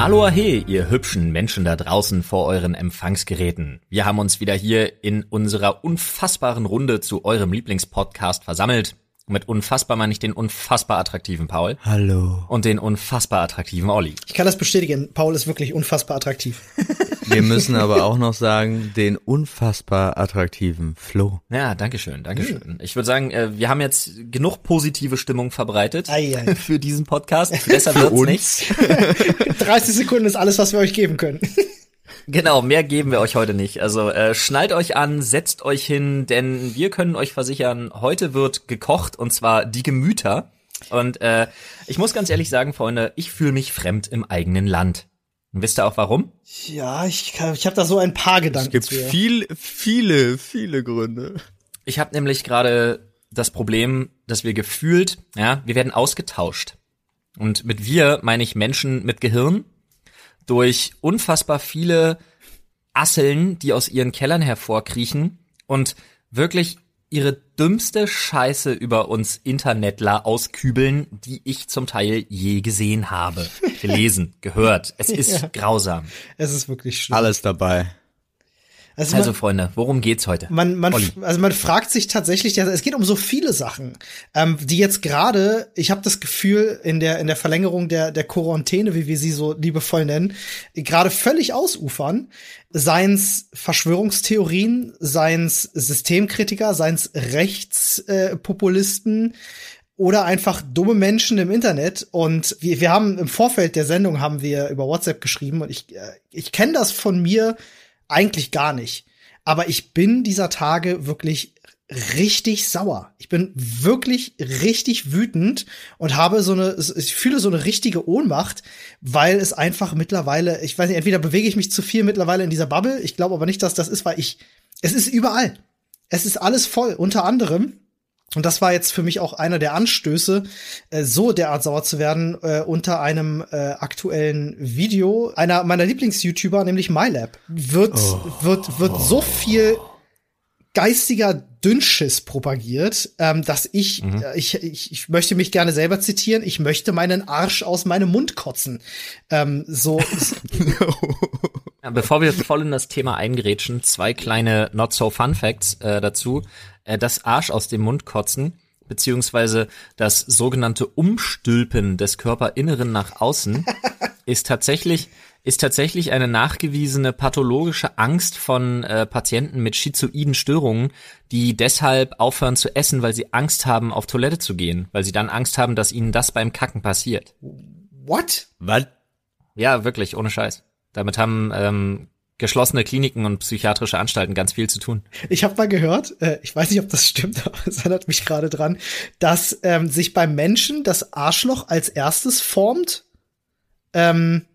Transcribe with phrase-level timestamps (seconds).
[0.00, 3.82] Aloha, ihr hübschen Menschen da draußen vor euren Empfangsgeräten.
[3.90, 8.96] Wir haben uns wieder hier in unserer unfassbaren Runde zu eurem Lieblingspodcast versammelt.
[9.30, 11.76] Mit unfassbar meine ich den unfassbar attraktiven Paul.
[11.84, 12.44] Hallo.
[12.48, 14.16] Und den unfassbar attraktiven Olli.
[14.26, 15.10] Ich kann das bestätigen.
[15.14, 16.60] Paul ist wirklich unfassbar attraktiv.
[17.26, 21.40] Wir müssen aber auch noch sagen, den unfassbar attraktiven Flo.
[21.48, 22.60] Ja, dankeschön, dankeschön.
[22.60, 22.78] Hm.
[22.80, 26.54] Ich würde sagen, äh, wir haben jetzt genug positive Stimmung verbreitet Ei, ei.
[26.56, 27.52] für diesen Podcast.
[27.68, 28.74] Besser wird's nicht.
[29.60, 31.38] 30 Sekunden ist alles, was wir euch geben können.
[32.26, 33.80] Genau, mehr geben wir euch heute nicht.
[33.80, 38.68] Also äh, schnallt euch an, setzt euch hin, denn wir können euch versichern, heute wird
[38.68, 40.52] gekocht und zwar die Gemüter.
[40.88, 41.48] Und äh,
[41.86, 45.08] ich muss ganz ehrlich sagen, Freunde, ich fühle mich fremd im eigenen Land.
[45.52, 46.32] Und wisst ihr auch warum?
[46.66, 48.68] Ja, ich, ich habe da so ein paar Gedanken.
[48.68, 49.08] Es gibt zu.
[49.10, 51.36] viel, viele, viele Gründe.
[51.84, 56.76] Ich habe nämlich gerade das Problem, dass wir gefühlt, ja, wir werden ausgetauscht.
[57.38, 59.64] Und mit wir meine ich Menschen mit Gehirn
[60.46, 62.18] durch unfassbar viele
[62.92, 65.94] Asseln, die aus ihren Kellern hervorkriechen und
[66.30, 66.78] wirklich
[67.12, 73.48] ihre dümmste Scheiße über uns Internetler auskübeln, die ich zum Teil je gesehen habe,
[73.82, 74.94] gelesen, gehört.
[74.98, 75.48] Es ist Ja.
[75.52, 76.04] grausam.
[76.36, 77.16] Es ist wirklich schlimm.
[77.16, 77.90] Alles dabei.
[79.00, 80.46] Also, Also man, Freunde, worum geht's heute?
[80.50, 81.08] man, man, Olli.
[81.22, 83.94] also man fragt sich tatsächlich, es geht um so viele Sachen,
[84.34, 88.24] ähm, die jetzt gerade, ich habe das Gefühl, in der in der Verlängerung der der
[88.24, 90.34] Quarantäne, wie wir sie so liebevoll nennen,
[90.74, 92.28] gerade völlig ausufern.
[92.68, 99.32] Seien's Verschwörungstheorien, seien's Systemkritiker, seien's Rechtspopulisten.
[99.32, 99.36] Äh,
[100.00, 102.08] oder einfach dumme Menschen im Internet.
[102.10, 105.94] Und wir, wir haben im Vorfeld der Sendung haben wir über WhatsApp geschrieben und ich,
[105.94, 107.54] äh, ich kenne das von mir
[108.10, 109.06] eigentlich gar nicht.
[109.44, 111.54] Aber ich bin dieser Tage wirklich
[112.16, 113.12] richtig sauer.
[113.18, 115.66] Ich bin wirklich richtig wütend
[115.98, 118.62] und habe so eine, ich fühle so eine richtige Ohnmacht,
[119.00, 122.50] weil es einfach mittlerweile, ich weiß nicht, entweder bewege ich mich zu viel mittlerweile in
[122.50, 123.00] dieser Bubble.
[123.00, 124.38] Ich glaube aber nicht, dass das ist, weil ich,
[124.82, 125.58] es ist überall.
[126.08, 126.94] Es ist alles voll.
[126.94, 127.80] Unter anderem
[128.36, 130.44] und das war jetzt für mich auch einer der Anstöße,
[130.90, 136.64] äh, so derart sauer zu werden, äh, unter einem äh, aktuellen Video einer meiner Lieblings-YouTuber,
[136.64, 137.38] nämlich MyLab.
[137.48, 137.98] Wird,
[138.42, 139.76] wird, wird so viel
[140.72, 146.44] geistiger Dünnschiss propagiert, ähm, dass ich, äh, ich, ich, ich möchte mich gerne selber zitieren,
[146.44, 148.80] ich möchte meinen Arsch aus meinem Mund kotzen.
[149.30, 150.00] Ähm, so,
[151.82, 156.00] Ja, Bevor wir voll in das Thema eingerätschen, zwei kleine Not So Fun Facts äh,
[156.00, 156.42] dazu.
[156.90, 158.54] Äh, das Arsch aus dem Mund kotzen,
[158.88, 163.64] beziehungsweise das sogenannte Umstülpen des Körperinneren nach außen,
[164.26, 165.08] ist tatsächlich
[165.42, 170.92] ist tatsächlich eine nachgewiesene pathologische Angst von äh, Patienten mit schizoiden Störungen,
[171.32, 175.12] die deshalb aufhören zu essen, weil sie Angst haben, auf Toilette zu gehen, weil sie
[175.12, 177.34] dann Angst haben, dass ihnen das beim Kacken passiert.
[177.40, 178.48] what?
[178.58, 178.86] Was?
[179.54, 180.62] Ja, wirklich, ohne Scheiß.
[180.92, 182.08] Damit haben ähm,
[182.40, 185.02] geschlossene Kliniken und psychiatrische Anstalten ganz viel zu tun.
[185.28, 188.24] Ich habe mal gehört, äh, ich weiß nicht, ob das stimmt, aber es erinnert mich
[188.24, 188.78] gerade dran,
[189.20, 193.04] dass ähm, sich beim Menschen das Arschloch als erstes formt.
[193.92, 194.46] Ähm,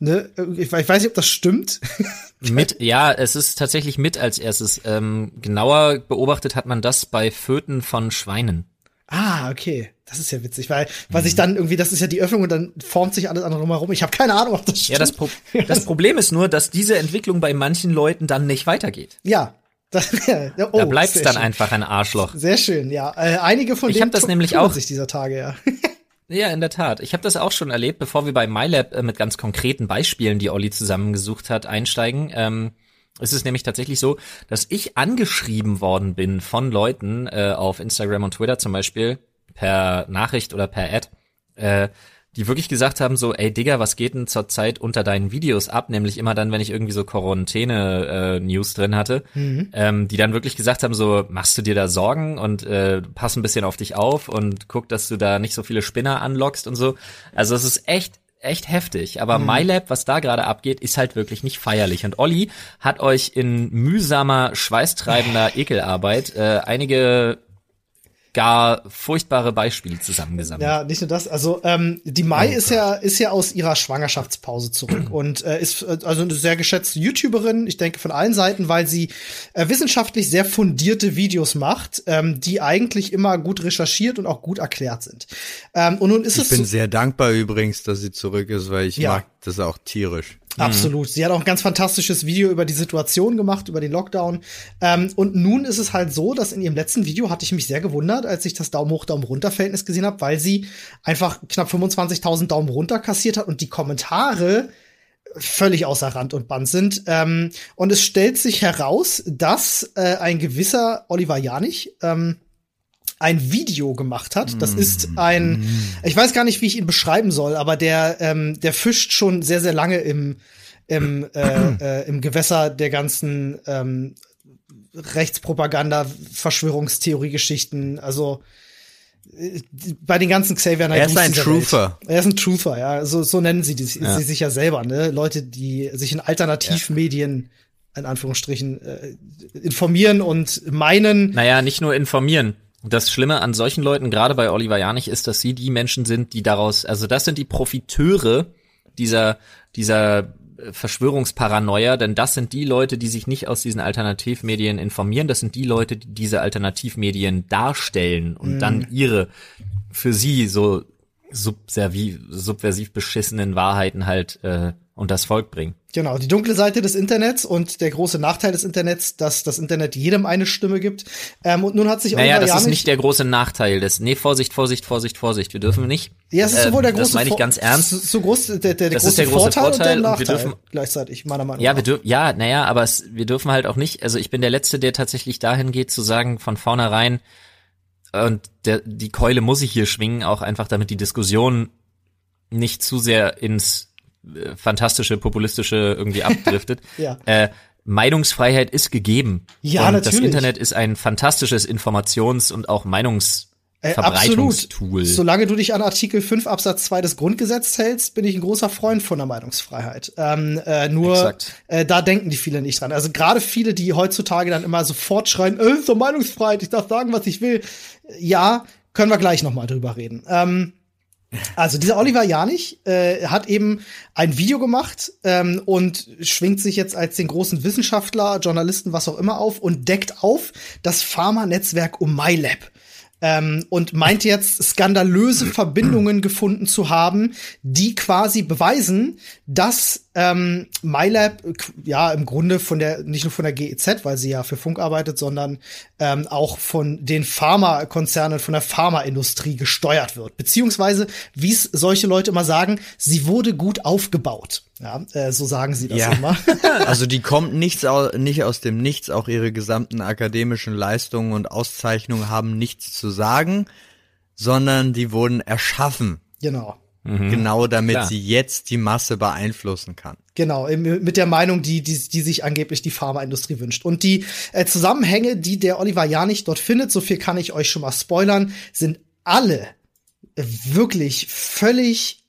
[0.00, 1.80] ne, ich, ich weiß nicht, ob das stimmt.
[2.40, 4.82] Mit, ja, es ist tatsächlich mit als erstes.
[4.84, 8.66] Ähm, genauer beobachtet hat man das bei Föten von Schweinen.
[9.06, 9.93] ah, okay.
[10.06, 12.52] Das ist ja witzig, weil, weil sich dann irgendwie, das ist ja die Öffnung und
[12.52, 13.90] dann formt sich alles andere drumherum.
[13.90, 14.98] Ich habe keine Ahnung, ob das stimmt.
[14.98, 15.28] Ja, das, Pro
[15.66, 19.18] das Problem ist nur, dass diese Entwicklung bei manchen Leuten dann nicht weitergeht.
[19.22, 19.54] ja.
[20.26, 21.42] Ja, oh, Da bleibt es dann schön.
[21.42, 22.34] einfach ein Arschloch.
[22.34, 23.12] Sehr schön, ja.
[23.16, 25.54] Äh, einige von Ich denen das nämlich auch- sich dieser Tage, ja.
[26.28, 26.98] Ja, in der Tat.
[27.00, 30.40] Ich habe das auch schon erlebt, bevor wir bei MyLab äh, mit ganz konkreten Beispielen,
[30.40, 32.32] die Olli zusammengesucht hat, einsteigen.
[32.34, 32.72] Ähm,
[33.20, 34.16] es ist nämlich tatsächlich so,
[34.48, 39.18] dass ich angeschrieben worden bin von Leuten äh, auf Instagram und Twitter zum Beispiel
[39.54, 41.08] per Nachricht oder per Ad,
[41.56, 41.88] äh,
[42.36, 45.88] die wirklich gesagt haben so, ey Digga, was geht denn zurzeit unter deinen Videos ab?
[45.88, 49.22] Nämlich immer dann, wenn ich irgendwie so Quarantäne-News drin hatte,
[49.72, 53.36] ähm, die dann wirklich gesagt haben so, machst du dir da Sorgen und äh, pass
[53.36, 56.66] ein bisschen auf dich auf und guck, dass du da nicht so viele Spinner anlockst
[56.66, 56.96] und so.
[57.34, 61.42] Also es ist echt echt heftig, aber MyLab, was da gerade abgeht, ist halt wirklich
[61.42, 62.04] nicht feierlich.
[62.04, 67.38] Und Olli hat euch in mühsamer, schweißtreibender Ekelarbeit äh, einige
[68.34, 70.62] gar furchtbare Beispiele zusammengesammelt.
[70.68, 71.26] Ja, nicht nur das.
[71.28, 75.82] Also ähm, die Mai ist ja ist ja aus ihrer Schwangerschaftspause zurück und äh, ist
[75.82, 77.66] äh, also eine sehr geschätzte YouTuberin.
[77.66, 79.08] Ich denke von allen Seiten, weil sie
[79.54, 84.58] äh, wissenschaftlich sehr fundierte Videos macht, ähm, die eigentlich immer gut recherchiert und auch gut
[84.58, 85.26] erklärt sind.
[85.74, 88.70] Ähm, und nun ist Ich es bin so- sehr dankbar übrigens, dass sie zurück ist,
[88.70, 89.12] weil ich Ja.
[89.12, 90.38] mag das auch tierisch.
[90.58, 91.08] Absolut.
[91.08, 94.40] Sie hat auch ein ganz fantastisches Video über die Situation gemacht, über den Lockdown.
[94.80, 97.66] Ähm, und nun ist es halt so, dass in ihrem letzten Video hatte ich mich
[97.66, 100.66] sehr gewundert, als ich das Daumen hoch, Daumen runter Verhältnis gesehen habe, weil sie
[101.02, 104.68] einfach knapp 25.000 Daumen runter kassiert hat und die Kommentare
[105.36, 107.02] völlig außer Rand und Band sind.
[107.06, 112.38] Ähm, und es stellt sich heraus, dass äh, ein gewisser Oliver Janich ähm,
[113.18, 114.60] ein Video gemacht hat.
[114.60, 115.66] Das ist ein,
[116.02, 119.42] ich weiß gar nicht, wie ich ihn beschreiben soll, aber der, ähm, der fischt schon
[119.42, 120.36] sehr, sehr lange im,
[120.86, 124.14] im, äh, äh, im Gewässer der ganzen ähm,
[124.94, 127.98] Rechtspropaganda, Verschwörungstheorie-Geschichten.
[127.98, 128.42] Also
[129.36, 129.60] äh,
[130.00, 131.98] bei den ganzen Xavier Er ist ein Truther.
[132.06, 133.06] Er ist ein Truther, ja.
[133.06, 135.10] So, so nennen sie, die, sie sich ja selber, ne?
[135.10, 137.50] Leute, die sich in Alternativmedien
[137.96, 139.16] in Anführungsstrichen äh,
[139.62, 142.56] informieren und meinen, Naja, nicht nur informieren.
[142.86, 146.34] Das Schlimme an solchen Leuten, gerade bei Oliver Janich, ist, dass sie die Menschen sind,
[146.34, 148.46] die daraus, also das sind die Profiteure
[148.98, 149.38] dieser,
[149.74, 155.28] dieser äh, Verschwörungsparanoia, denn das sind die Leute, die sich nicht aus diesen Alternativmedien informieren,
[155.28, 159.28] das sind die Leute, die diese Alternativmedien darstellen und dann ihre
[159.90, 160.84] für sie so
[161.30, 165.74] subserviv, subversiv beschissenen Wahrheiten halt äh, und das Volk bringen.
[165.92, 169.96] Genau, die dunkle Seite des Internets und der große Nachteil des Internets, dass das Internet
[169.96, 171.04] jedem eine Stimme gibt.
[171.42, 173.98] Ähm, und nun hat sich Naja, das ist nicht der große Nachteil des.
[174.00, 175.52] Nee, Vorsicht, Vorsicht, Vorsicht, Vorsicht.
[175.52, 176.12] Wir dürfen nicht.
[176.30, 177.90] Ja, es ist äh, sowohl der große Das meine ich ganz ernst.
[177.90, 179.96] So, so groß der, der, der Das große ist der große Vorteil, und Vorteil der
[179.96, 181.76] und wir Nachteil dürfen- gleichzeitig, meiner Meinung Ja, nach.
[181.76, 184.50] wir dürfen, ja, naja, aber es, wir dürfen halt auch nicht, also ich bin der
[184.50, 187.20] Letzte, der tatsächlich dahin geht, zu sagen, von vornherein,
[188.12, 191.70] und der, die Keule muss ich hier schwingen, auch einfach damit die Diskussion
[192.50, 193.93] nicht zu sehr ins
[194.56, 196.80] fantastische, populistische irgendwie abdriftet.
[196.98, 197.18] Ja.
[197.26, 197.50] äh,
[197.84, 199.46] Meinungsfreiheit ist gegeben.
[199.60, 200.24] Ja, und Das natürlich.
[200.26, 205.04] Internet ist ein fantastisches Informations- und auch Äh, Meinungsverbreitungstool.
[205.04, 208.70] Solange du dich an Artikel 5 Absatz 2 des Grundgesetzes hältst, bin ich ein großer
[208.70, 210.12] Freund von der Meinungsfreiheit.
[210.16, 211.36] Ähm, äh, nur
[211.68, 212.92] äh, da denken die viele nicht dran.
[212.92, 216.88] Also gerade viele, die heutzutage dann immer sofort schreien, äh, ist doch Meinungsfreiheit, ich darf
[216.88, 217.60] sagen, was ich will.
[218.18, 220.22] Ja, können wir gleich noch mal drüber reden.
[220.28, 220.72] Ähm,
[221.56, 223.84] also dieser Oliver Janich äh, hat eben
[224.14, 229.18] ein Video gemacht ähm, und schwingt sich jetzt als den großen Wissenschaftler, Journalisten, was auch
[229.18, 230.52] immer auf und deckt auf
[230.82, 232.70] das Pharma-Netzwerk um MyLab.
[233.26, 237.32] Ähm, und meint jetzt skandalöse Verbindungen gefunden zu haben,
[237.62, 241.42] die quasi beweisen, dass ähm, MyLab
[241.84, 244.78] ja im Grunde von der nicht nur von der GEZ, weil sie ja für Funk
[244.78, 245.58] arbeitet, sondern
[245.98, 250.36] ähm, auch von den Pharmakonzernen, von der Pharmaindustrie gesteuert wird.
[250.36, 254.64] Beziehungsweise, wie es solche Leute immer sagen, sie wurde gut aufgebaut.
[254.80, 256.12] Ja, äh, so sagen sie das Ja.
[256.12, 256.36] immer.
[256.86, 261.50] Also die kommt nichts au nicht aus dem Nichts, auch ihre gesamten akademischen Leistungen und
[261.50, 263.66] Auszeichnungen haben nichts zu sagen,
[264.34, 266.76] sondern die wurden erschaffen, genau.
[267.04, 268.06] genau damit klar.
[268.06, 270.16] sie jetzt die Masse beeinflussen kann.
[270.34, 273.84] Genau, mit der Meinung, die, die, die sich angeblich die Pharmaindustrie wünscht.
[273.84, 277.70] Und die äh, Zusammenhänge, die der Oliver Janich dort findet, so viel kann ich euch
[277.70, 279.68] schon mal spoilern, sind alle
[280.34, 282.23] wirklich völlig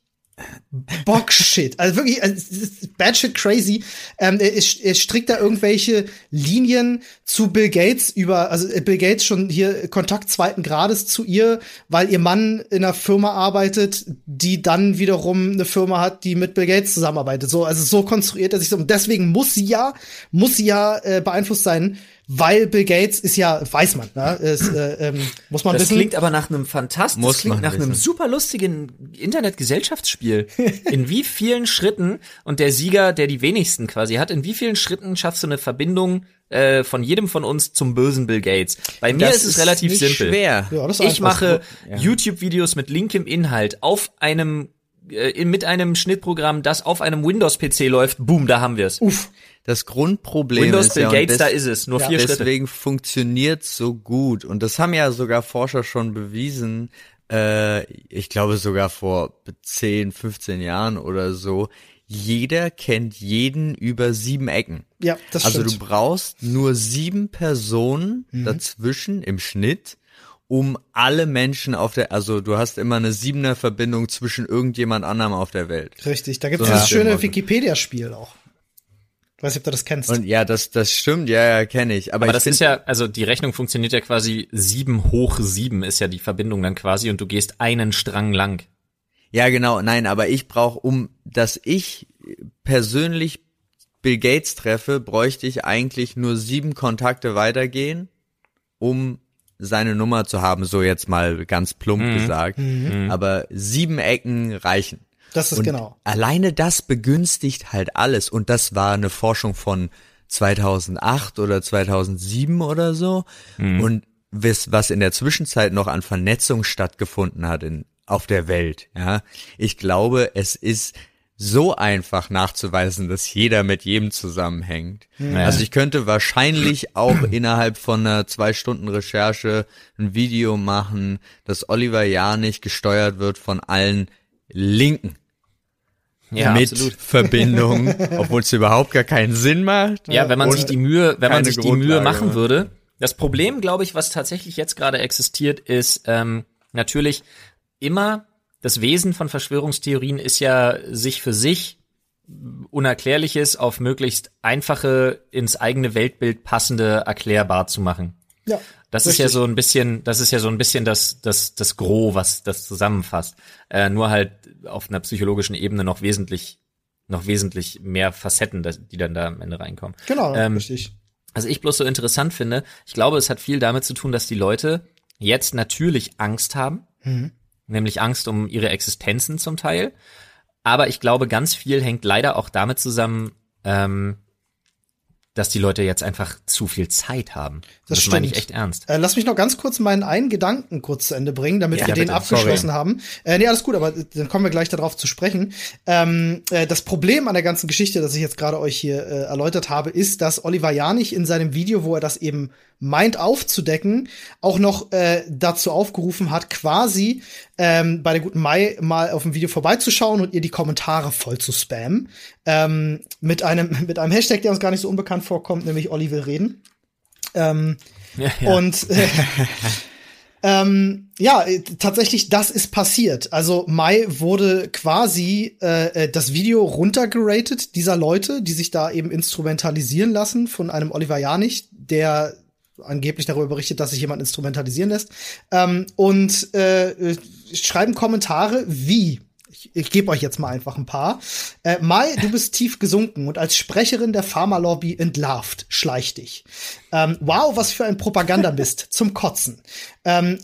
[1.06, 1.80] Bockshit.
[1.80, 3.84] Also wirklich, also, es ist batshit crazy.
[4.18, 9.24] Ähm, er, er strickt da irgendwelche Linien zu Bill Gates über, also äh, Bill Gates
[9.24, 14.62] schon hier Kontakt zweiten Grades zu ihr, weil ihr Mann in einer Firma arbeitet, die
[14.62, 17.50] dann wiederum eine Firma hat, die mit Bill Gates zusammenarbeitet.
[17.50, 18.76] So, also so konstruiert er sich so.
[18.76, 19.94] Und deswegen muss sie ja,
[20.32, 24.36] muss sie ja äh, beeinflusst sein, weil Bill Gates ist ja, weiß man, ne?
[24.36, 25.96] Ist, äh, ähm, muss man Das wissen.
[25.98, 28.02] klingt aber nach einem fantastischen, Muss das klingt nach einem wissen.
[28.02, 30.48] super lustigen Internet-Gesellschaftsspiel.
[30.92, 34.76] In wie vielen Schritten, und der Sieger, der die wenigsten quasi hat, in wie vielen
[34.76, 38.78] Schritten schaffst du eine Verbindung äh, von jedem von uns zum bösen Bill Gates?
[39.02, 40.30] Bei mir Das ist es ist relativ nicht simpel.
[40.30, 40.68] schwer.
[40.72, 41.42] Ja, das ist Ich einfach.
[41.42, 41.62] mache
[41.98, 44.70] YouTube-Videos mit linkem Inhalt auf einem
[45.10, 49.02] äh, mit einem Schnittprogramm, das auf einem Windows-PC läuft, boom, da haben wir es.
[49.02, 49.30] Uff.
[49.64, 52.08] Das Grundproblem Windows ist Bill ja, und Gates, da ist es, nur Ja.
[52.08, 52.38] vier Schritte.
[52.38, 54.46] deswegen funktioniert so gut.
[54.46, 56.90] Und das haben ja sogar Forscher schon bewiesen,
[57.32, 61.70] äh, ich glaube sogar vor 10, 15 Jahren oder so.
[62.08, 64.86] Jeder kennt jeden über sieben Ecken.
[65.02, 65.82] Ja, das also stimmt.
[65.82, 69.98] du brauchst nur sieben Personen dazwischen im Schnitt,
[70.48, 75.34] um alle Menschen auf der, also du hast immer eine siebener Verbindung zwischen irgendjemand anderem
[75.34, 76.06] auf der Welt.
[76.06, 77.22] Richtig, da gibt es So dieses schöne.
[77.22, 78.36] Wikipedia-Spiel auch.
[79.38, 80.10] Ich weiß nicht, ob du das kennst.
[80.10, 82.14] Und ja, das, das stimmt, ja, ja, kenne ich.
[82.14, 85.84] Aber, Aber ich das ist ja, also die Rechnung funktioniert ja quasi sieben hoch sieben
[85.84, 88.64] ist ja die Verbindung dann quasi und du gehst einen Strang lang.
[89.32, 92.08] Ja, genau, nein, aber ich brauche, um dass ich
[92.64, 93.42] persönlich
[94.02, 98.08] Bill Gates treffe, bräuchte ich eigentlich nur sieben Kontakte weitergehen,
[98.80, 99.20] um
[99.58, 102.60] seine Nummer zu haben, so jetzt mal ganz plump gesagt.
[103.10, 105.02] Aber sieben Ecken reichen.
[105.34, 105.98] Das ist und genau.
[106.04, 108.30] Alleine das begünstigt halt alles.
[108.30, 109.90] Und das war eine Forschung von
[110.28, 113.26] 2008 oder 2007 oder so.
[113.58, 118.90] Und was, was in der Zwischenzeit noch an Vernetzung stattgefunden hat in, auf der Welt,
[118.96, 119.22] ja.
[119.58, 120.96] Ich glaube, es ist
[121.38, 125.08] so einfach nachzuweisen, dass jeder mit jedem zusammenhängt.
[125.34, 129.66] Also ich könnte wahrscheinlich auch innerhalb von einer zwei Stunden Recherche
[129.98, 134.10] ein Video machen, dass Oliver Janich gesteuert wird von allen
[134.48, 135.16] Linken
[136.32, 136.94] Ja, mit absolut.
[136.98, 140.08] Verbindung, obwohl es überhaupt gar keinen Sinn macht.
[140.08, 142.36] Ja, wenn man sich die Mühe, wenn man sich die Mühe Grundlage, machen ne?
[142.36, 142.72] würde.
[143.00, 147.24] Das Problem, glaube ich, was tatsächlich jetzt gerade existiert, ist ähm, natürlich
[147.80, 148.26] immer
[148.66, 151.78] das Wesen von Verschwörungstheorien ist ja sich für sich
[152.72, 158.16] Unerklärliches auf möglichst einfache, ins eigene Weltbild passende erklärbar zu machen.
[158.48, 158.60] Ja.
[158.90, 159.34] Das ist ja Richtig.
[159.34, 162.66] so ein bisschen, das ist ja so ein bisschen das, das, das Gros, was das
[162.66, 163.36] zusammenfasst.
[163.70, 164.32] Äh, nur halt
[164.66, 166.58] auf einer psychologischen Ebene noch wesentlich,
[167.08, 169.96] noch wesentlich mehr Facetten, die dann da am Ende reinkommen.
[170.08, 170.98] Genau, Ähm, richtig.
[171.36, 174.26] Was ich bloß so interessant finde, ich glaube, es hat viel damit zu tun, dass
[174.26, 174.88] die Leute
[175.20, 176.88] jetzt natürlich Angst haben,
[177.68, 179.94] nämlich Angst um ihre Existenzen zum Teil.
[180.64, 183.32] Aber ich glaube, ganz viel hängt leider auch damit zusammen,
[183.64, 184.18] ähm,
[185.36, 187.60] dass die Leute jetzt einfach zu viel Zeit haben.
[187.90, 188.90] Das das meine ich echt ernst.
[188.90, 191.88] Äh, lass mich noch ganz kurz meinen einen Gedanken kurz zu Ende bringen, damit Ja,
[191.88, 192.14] wir den bitte.
[192.16, 193.02] abgeschlossen haben.
[193.26, 195.54] Äh, nee, alles gut, aber dann kommen wir gleich darauf zu sprechen.
[195.86, 199.24] Ähm, äh, das Problem an der ganzen Geschichte, das ich jetzt gerade euch hier äh,
[199.24, 204.10] erläutert habe, ist, dass Oliver Janich in seinem Video, wo er das eben meint aufzudecken,
[204.42, 207.22] auch noch äh, dazu aufgerufen hat, quasi
[207.58, 211.38] ähm, bei der guten Mai mal auf dem Video vorbeizuschauen und ihr die Kommentare voll
[211.38, 212.10] zu spammen.
[212.46, 216.12] Ähm, mit einem mit einem Hashtag, der uns gar nicht so unbekannt vorkommt, nämlich Olli
[216.12, 216.62] will reden.
[217.34, 217.78] Ähm,
[218.18, 218.56] Ja, ja.
[218.56, 219.08] und äh,
[220.44, 221.46] ähm, ja,
[221.80, 223.34] tatsächlich, das ist passiert.
[223.34, 229.12] Also Mai wurde quasi äh, äh, das Video runtergeratet dieser Leute, die sich da eben
[229.12, 232.36] instrumentalisieren lassen von einem Oliver Janich, der
[232.84, 235.10] angeblich darüber berichtet, dass sich jemand instrumentalisieren lässt.
[235.52, 237.16] Ähm, und äh,
[237.54, 239.22] schreiben Kommentare wie
[239.56, 241.20] ich, ich gebe euch jetzt mal einfach ein paar.
[241.64, 245.66] Äh, Mai, du bist tief gesunken und als Sprecherin der Pharmalobby entlarvt.
[245.70, 246.44] Schleich dich.
[246.92, 248.80] Ähm, wow, was für ein Propagandamist.
[248.90, 249.62] zum Kotzen.
[250.04, 250.40] Ähm,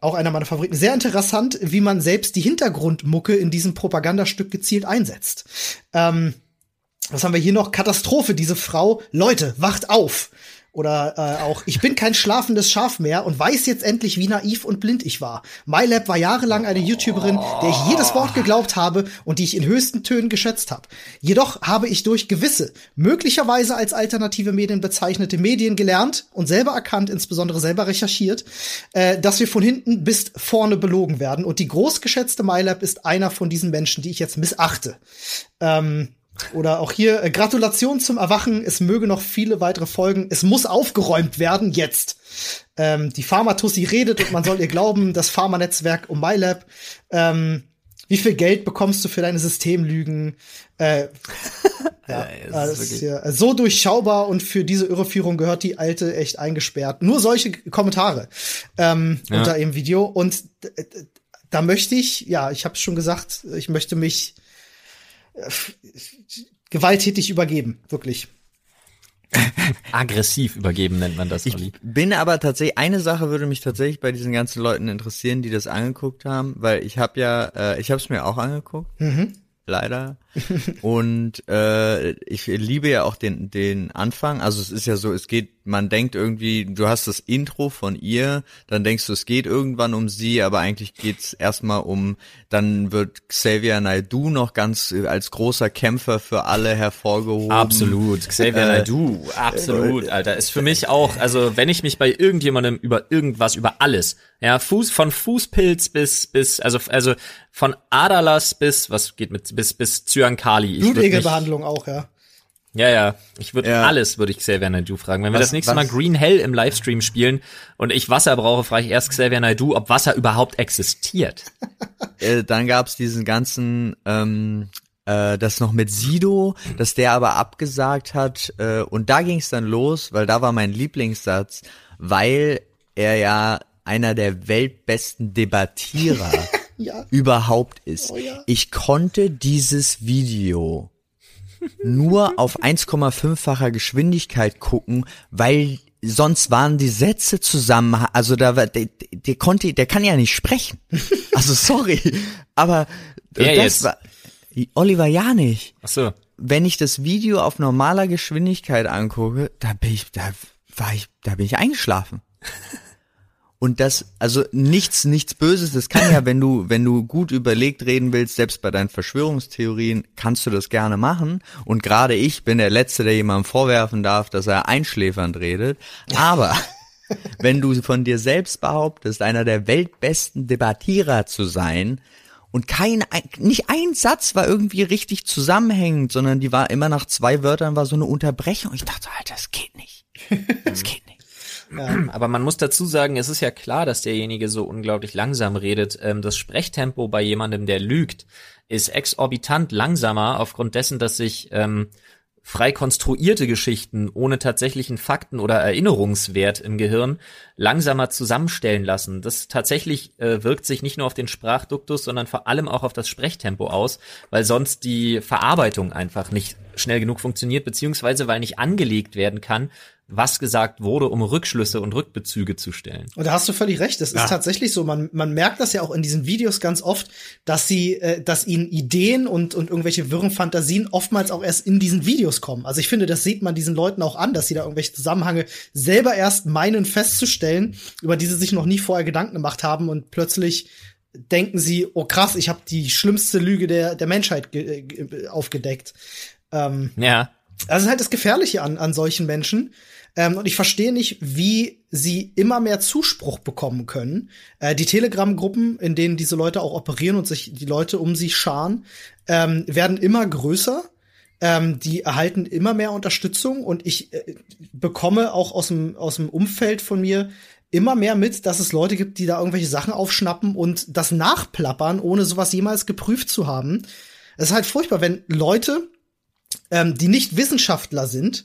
[0.00, 0.76] auch einer meiner Favoriten.
[0.76, 5.44] Sehr interessant, wie man selbst die Hintergrundmucke in diesem Propagandastück gezielt einsetzt.
[5.92, 6.34] Ähm,
[7.10, 7.72] was haben wir hier noch?
[7.72, 9.02] Katastrophe, diese Frau.
[9.10, 10.30] Leute, wacht auf.
[10.72, 14.64] Oder äh, auch, ich bin kein schlafendes Schaf mehr und weiß jetzt endlich, wie naiv
[14.64, 15.42] und blind ich war.
[15.66, 19.64] MyLab war jahrelang eine YouTuberin, der ich jedes Wort geglaubt habe und die ich in
[19.64, 20.82] höchsten Tönen geschätzt habe.
[21.20, 27.10] Jedoch habe ich durch gewisse, möglicherweise als alternative Medien bezeichnete Medien gelernt und selber erkannt,
[27.10, 28.44] insbesondere selber recherchiert,
[28.92, 31.44] äh, dass wir von hinten bis vorne belogen werden.
[31.44, 34.96] Und die großgeschätzte MyLab ist einer von diesen Menschen, die ich jetzt missachte.
[35.60, 36.10] Ähm,
[36.54, 38.64] oder auch hier, äh, Gratulation zum Erwachen.
[38.64, 40.28] Es möge noch viele weitere Folgen.
[40.30, 42.16] Es muss aufgeräumt werden, jetzt.
[42.76, 46.64] Ähm, die Pharmatussi redet und man soll ihr glauben, das Pharmanetzwerk um MyLab.
[47.10, 47.64] Ähm,
[48.08, 50.36] wie viel Geld bekommst du für deine Systemlügen?
[50.78, 51.08] Äh,
[52.08, 56.38] ja, das ist hier, äh, so durchschaubar und für diese Irreführung gehört die alte echt
[56.38, 57.02] eingesperrt.
[57.02, 58.28] Nur solche Kommentare
[58.78, 59.38] ähm, Ja.
[59.38, 60.04] unter dem Video.
[60.04, 60.42] Und
[61.50, 64.34] da möchte ich, ja, ich habe schon gesagt, ich möchte mich
[66.70, 68.28] gewalttätig übergeben, wirklich.
[69.92, 71.66] Aggressiv übergeben nennt man das, Olli.
[71.68, 75.50] Ich bin aber tatsächlich, eine Sache würde mich tatsächlich bei diesen ganzen Leuten interessieren, die
[75.50, 78.90] das angeguckt haben, weil ich habe ja, äh, ich habe es mir auch angeguckt,
[79.66, 80.16] leider.
[80.82, 84.40] Und äh, ich liebe ja auch den den Anfang.
[84.40, 87.96] Also es ist ja so, es geht, man denkt irgendwie, du hast das Intro von
[87.96, 92.16] ihr, dann denkst du, es geht irgendwann um sie, aber eigentlich geht's erstmal um,
[92.48, 97.50] dann wird Xavier Naidoo noch ganz äh, als großer Kämpfer für alle hervorgehoben.
[97.50, 98.28] Absolut.
[98.28, 100.36] Xavier Äh, Naidoo, absolut, Alter.
[100.36, 104.58] Ist für mich auch, also wenn ich mich bei irgendjemandem über irgendwas, über alles, ja,
[104.58, 107.14] Fuß, von Fußpilz bis, bis, also, also
[107.50, 110.19] von Adalas bis, was geht mit, bis, bis Zyankali.
[110.28, 112.08] Mich- Blutegelbehandlung auch, ja.
[112.72, 113.14] Ja, ja.
[113.38, 113.86] Ich würde Ja.
[113.86, 115.24] alles, würde ich Xavier Naidoo fragen.
[115.24, 117.42] Wenn wir Was- das nächste was- Mal Green Hell im Livestream spielen
[117.78, 121.44] und ich Wasser brauche, frage ich erst Xavier Naidoo, ob Wasser überhaupt existiert.
[122.20, 124.68] äh, dann gab's diesen ganzen, ähm,
[125.04, 128.52] äh, das noch mit Sido, dass der aber abgesagt hat.
[128.58, 131.62] Äh, und da ging's dann los, weil da war mein Lieblingssatz,
[131.98, 132.60] weil
[132.94, 136.30] er ja einer der weltbesten Debattierer
[136.80, 137.04] Ja.
[137.10, 138.10] überhaupt ist.
[138.10, 138.42] Oh ja.
[138.46, 140.90] Ich konnte dieses Video
[141.84, 148.88] nur auf 1,5-facher Geschwindigkeit gucken, weil sonst waren die Sätze zusammen, also da war, der,
[149.12, 150.80] der konnte, der kann ja nicht sprechen.
[151.32, 152.00] Also sorry,
[152.56, 152.86] aber
[153.30, 153.82] Wer das jetzt?
[153.84, 153.98] war
[154.74, 155.74] Oliver ja nicht.
[155.80, 156.12] Ach so.
[156.36, 160.32] Wenn ich das Video auf normaler Geschwindigkeit angucke, da bin ich, da
[160.76, 162.20] war ich, da bin ich eingeschlafen.
[163.62, 167.84] Und das, also nichts, nichts Böses, das kann ja, wenn du, wenn du gut überlegt
[167.84, 171.42] reden willst, selbst bei deinen Verschwörungstheorien, kannst du das gerne machen.
[171.66, 175.78] Und gerade ich bin der Letzte, der jemandem vorwerfen darf, dass er einschläfernd redet.
[176.16, 176.56] Aber
[177.38, 182.00] wenn du von dir selbst behauptest, einer der weltbesten Debattierer zu sein,
[182.52, 183.04] und kein,
[183.38, 187.86] nicht ein Satz war irgendwie richtig zusammenhängend, sondern die war immer nach zwei Wörtern war
[187.86, 188.74] so eine Unterbrechung.
[188.74, 190.04] Ich dachte, Alter, das geht nicht.
[190.64, 191.19] Das geht nicht.
[191.76, 192.04] Ja.
[192.08, 195.98] Aber man muss dazu sagen, es ist ja klar, dass derjenige so unglaublich langsam redet.
[196.02, 198.26] Ähm, das Sprechtempo bei jemandem, der lügt,
[198.68, 201.88] ist exorbitant langsamer aufgrund dessen, dass sich ähm,
[202.42, 207.18] frei konstruierte Geschichten ohne tatsächlichen Fakten oder Erinnerungswert im Gehirn
[207.56, 209.22] langsamer zusammenstellen lassen.
[209.22, 212.92] Das tatsächlich äh, wirkt sich nicht nur auf den Sprachduktus, sondern vor allem auch auf
[212.92, 213.98] das Sprechtempo aus,
[214.30, 219.70] weil sonst die Verarbeitung einfach nicht schnell genug funktioniert, beziehungsweise weil nicht angelegt werden kann,
[220.10, 223.06] was gesagt wurde, um Rückschlüsse und Rückbezüge zu stellen.
[223.14, 224.00] Und da hast du völlig recht.
[224.00, 224.24] Das ja.
[224.24, 224.84] ist tatsächlich so.
[224.84, 227.08] Man, man merkt das ja auch in diesen Videos ganz oft,
[227.44, 231.78] dass sie, äh, dass ihnen Ideen und, und irgendwelche wirren Fantasien oftmals auch erst in
[231.78, 232.66] diesen Videos kommen.
[232.66, 235.46] Also ich finde, das sieht man diesen Leuten auch an, dass sie da irgendwelche Zusammenhänge
[235.72, 240.10] selber erst meinen festzustellen, über die sie sich noch nie vorher Gedanken gemacht haben und
[240.10, 240.68] plötzlich
[241.12, 245.94] denken sie, oh krass, ich habe die schlimmste Lüge der, der Menschheit äh, aufgedeckt.
[246.52, 247.30] Ähm, ja.
[247.68, 249.74] Das ist halt das Gefährliche an, an solchen Menschen.
[250.16, 254.30] Ähm, und ich verstehe nicht, wie sie immer mehr Zuspruch bekommen können.
[254.58, 258.30] Äh, die Telegram-Gruppen, in denen diese Leute auch operieren und sich die Leute um sie
[258.30, 258.84] scharen,
[259.28, 260.84] ähm, werden immer größer.
[261.42, 264.34] Ähm, die erhalten immer mehr Unterstützung und ich äh,
[264.72, 267.30] bekomme auch aus dem, aus dem Umfeld von mir
[267.70, 272.00] immer mehr mit, dass es Leute gibt, die da irgendwelche Sachen aufschnappen und das nachplappern,
[272.00, 273.82] ohne sowas jemals geprüft zu haben.
[274.36, 275.88] Es ist halt furchtbar, wenn Leute,
[276.70, 278.44] ähm, die nicht Wissenschaftler sind,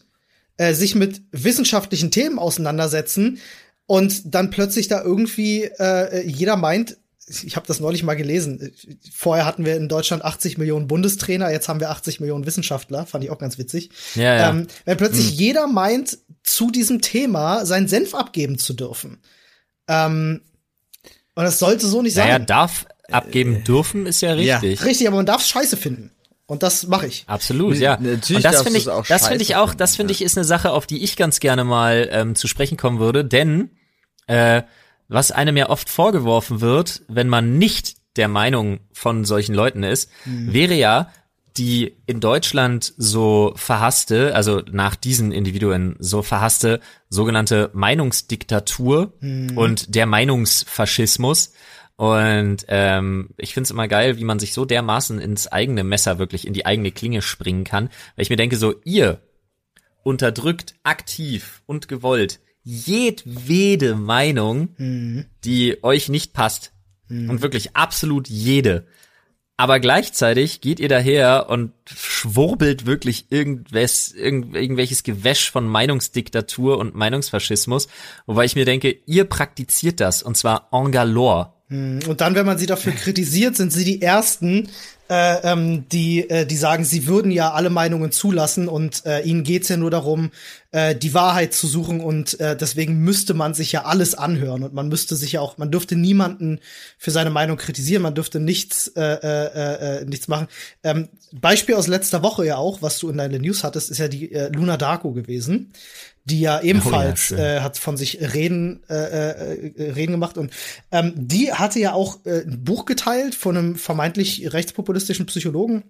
[0.58, 3.40] äh, sich mit wissenschaftlichen Themen auseinandersetzen
[3.88, 6.98] und dann plötzlich da irgendwie äh, jeder meint,
[7.28, 8.72] ich habe das neulich mal gelesen.
[9.12, 13.24] Vorher hatten wir in Deutschland 80 Millionen Bundestrainer, jetzt haben wir 80 Millionen Wissenschaftler, fand
[13.24, 13.90] ich auch ganz witzig.
[14.14, 14.50] Ja, ja.
[14.50, 15.36] Ähm, wenn plötzlich hm.
[15.36, 19.18] jeder meint, zu diesem Thema seinen Senf abgeben zu dürfen.
[19.88, 20.42] Ähm,
[21.34, 22.28] und das sollte so nicht sein.
[22.28, 24.80] Naja, darf abgeben dürfen, ist ja richtig.
[24.80, 24.86] Ja.
[24.86, 26.12] Richtig, aber man darf Scheiße finden.
[26.48, 27.24] Und das mache ich.
[27.28, 27.98] Absolut, ja.
[28.00, 30.72] Natürlich und das finde ich, das finde ich auch, das finde ich ist eine Sache,
[30.72, 33.72] auf die ich ganz gerne mal ähm, zu sprechen kommen würde, denn
[34.28, 34.62] äh,
[35.08, 40.10] was einem ja oft vorgeworfen wird, wenn man nicht der Meinung von solchen Leuten ist,
[40.26, 40.54] mhm.
[40.54, 41.10] wäre ja
[41.58, 49.58] die in Deutschland so verhasste, also nach diesen Individuen so verhasste sogenannte Meinungsdiktatur mhm.
[49.58, 51.54] und der Meinungsfaschismus
[51.98, 56.46] und ähm, ich find's immer geil, wie man sich so dermaßen ins eigene Messer wirklich
[56.46, 57.90] in die eigene Klinge springen kann.
[58.16, 59.22] Weil ich mir denke, so ihr
[60.04, 65.26] unterdrückt aktiv und gewollt jedwede Meinung, mhm.
[65.44, 66.74] die euch nicht passt.
[67.08, 67.30] Mhm.
[67.30, 68.88] Und wirklich absolut jede.
[69.58, 76.94] Aber gleichzeitig geht ihr daher und schwurbelt wirklich irgendwas, irgend, irgendwelches Gewäsch von Meinungsdiktatur und
[76.94, 77.88] Meinungsfaschismus,
[78.26, 81.55] wobei ich mir denke, ihr praktiziert das und zwar en galore.
[81.70, 84.70] Hm, und dann, wenn man sie dafür kritisiert, sind sie die Ersten,
[85.10, 89.44] äh, ähm, die, äh, die sagen, sie würden ja alle Meinungen zulassen und äh, ihnen
[89.44, 90.32] geht's ja nur darum,
[90.72, 94.74] äh, die Wahrheit zu suchen und äh, deswegen müsste man sich ja alles anhören und
[94.74, 96.60] man müsste sich ja auch, man dürfte niemanden
[96.98, 100.48] für seine Meinung kritisieren, man dürfte nichts, äh, äh, äh, nichts machen.
[100.84, 104.08] Ähm, Beispiel aus letzter Woche ja auch, was du in deiner News hattest, ist ja
[104.08, 105.72] die äh, Luna Darko gewesen
[106.26, 110.38] die ja ebenfalls oh ja, äh, hat von sich reden äh, äh, reden gemacht.
[110.38, 110.52] Und
[110.92, 115.84] ähm, die hatte ja auch äh, ein Buch geteilt von einem vermeintlich rechtspopulistischen Psychologen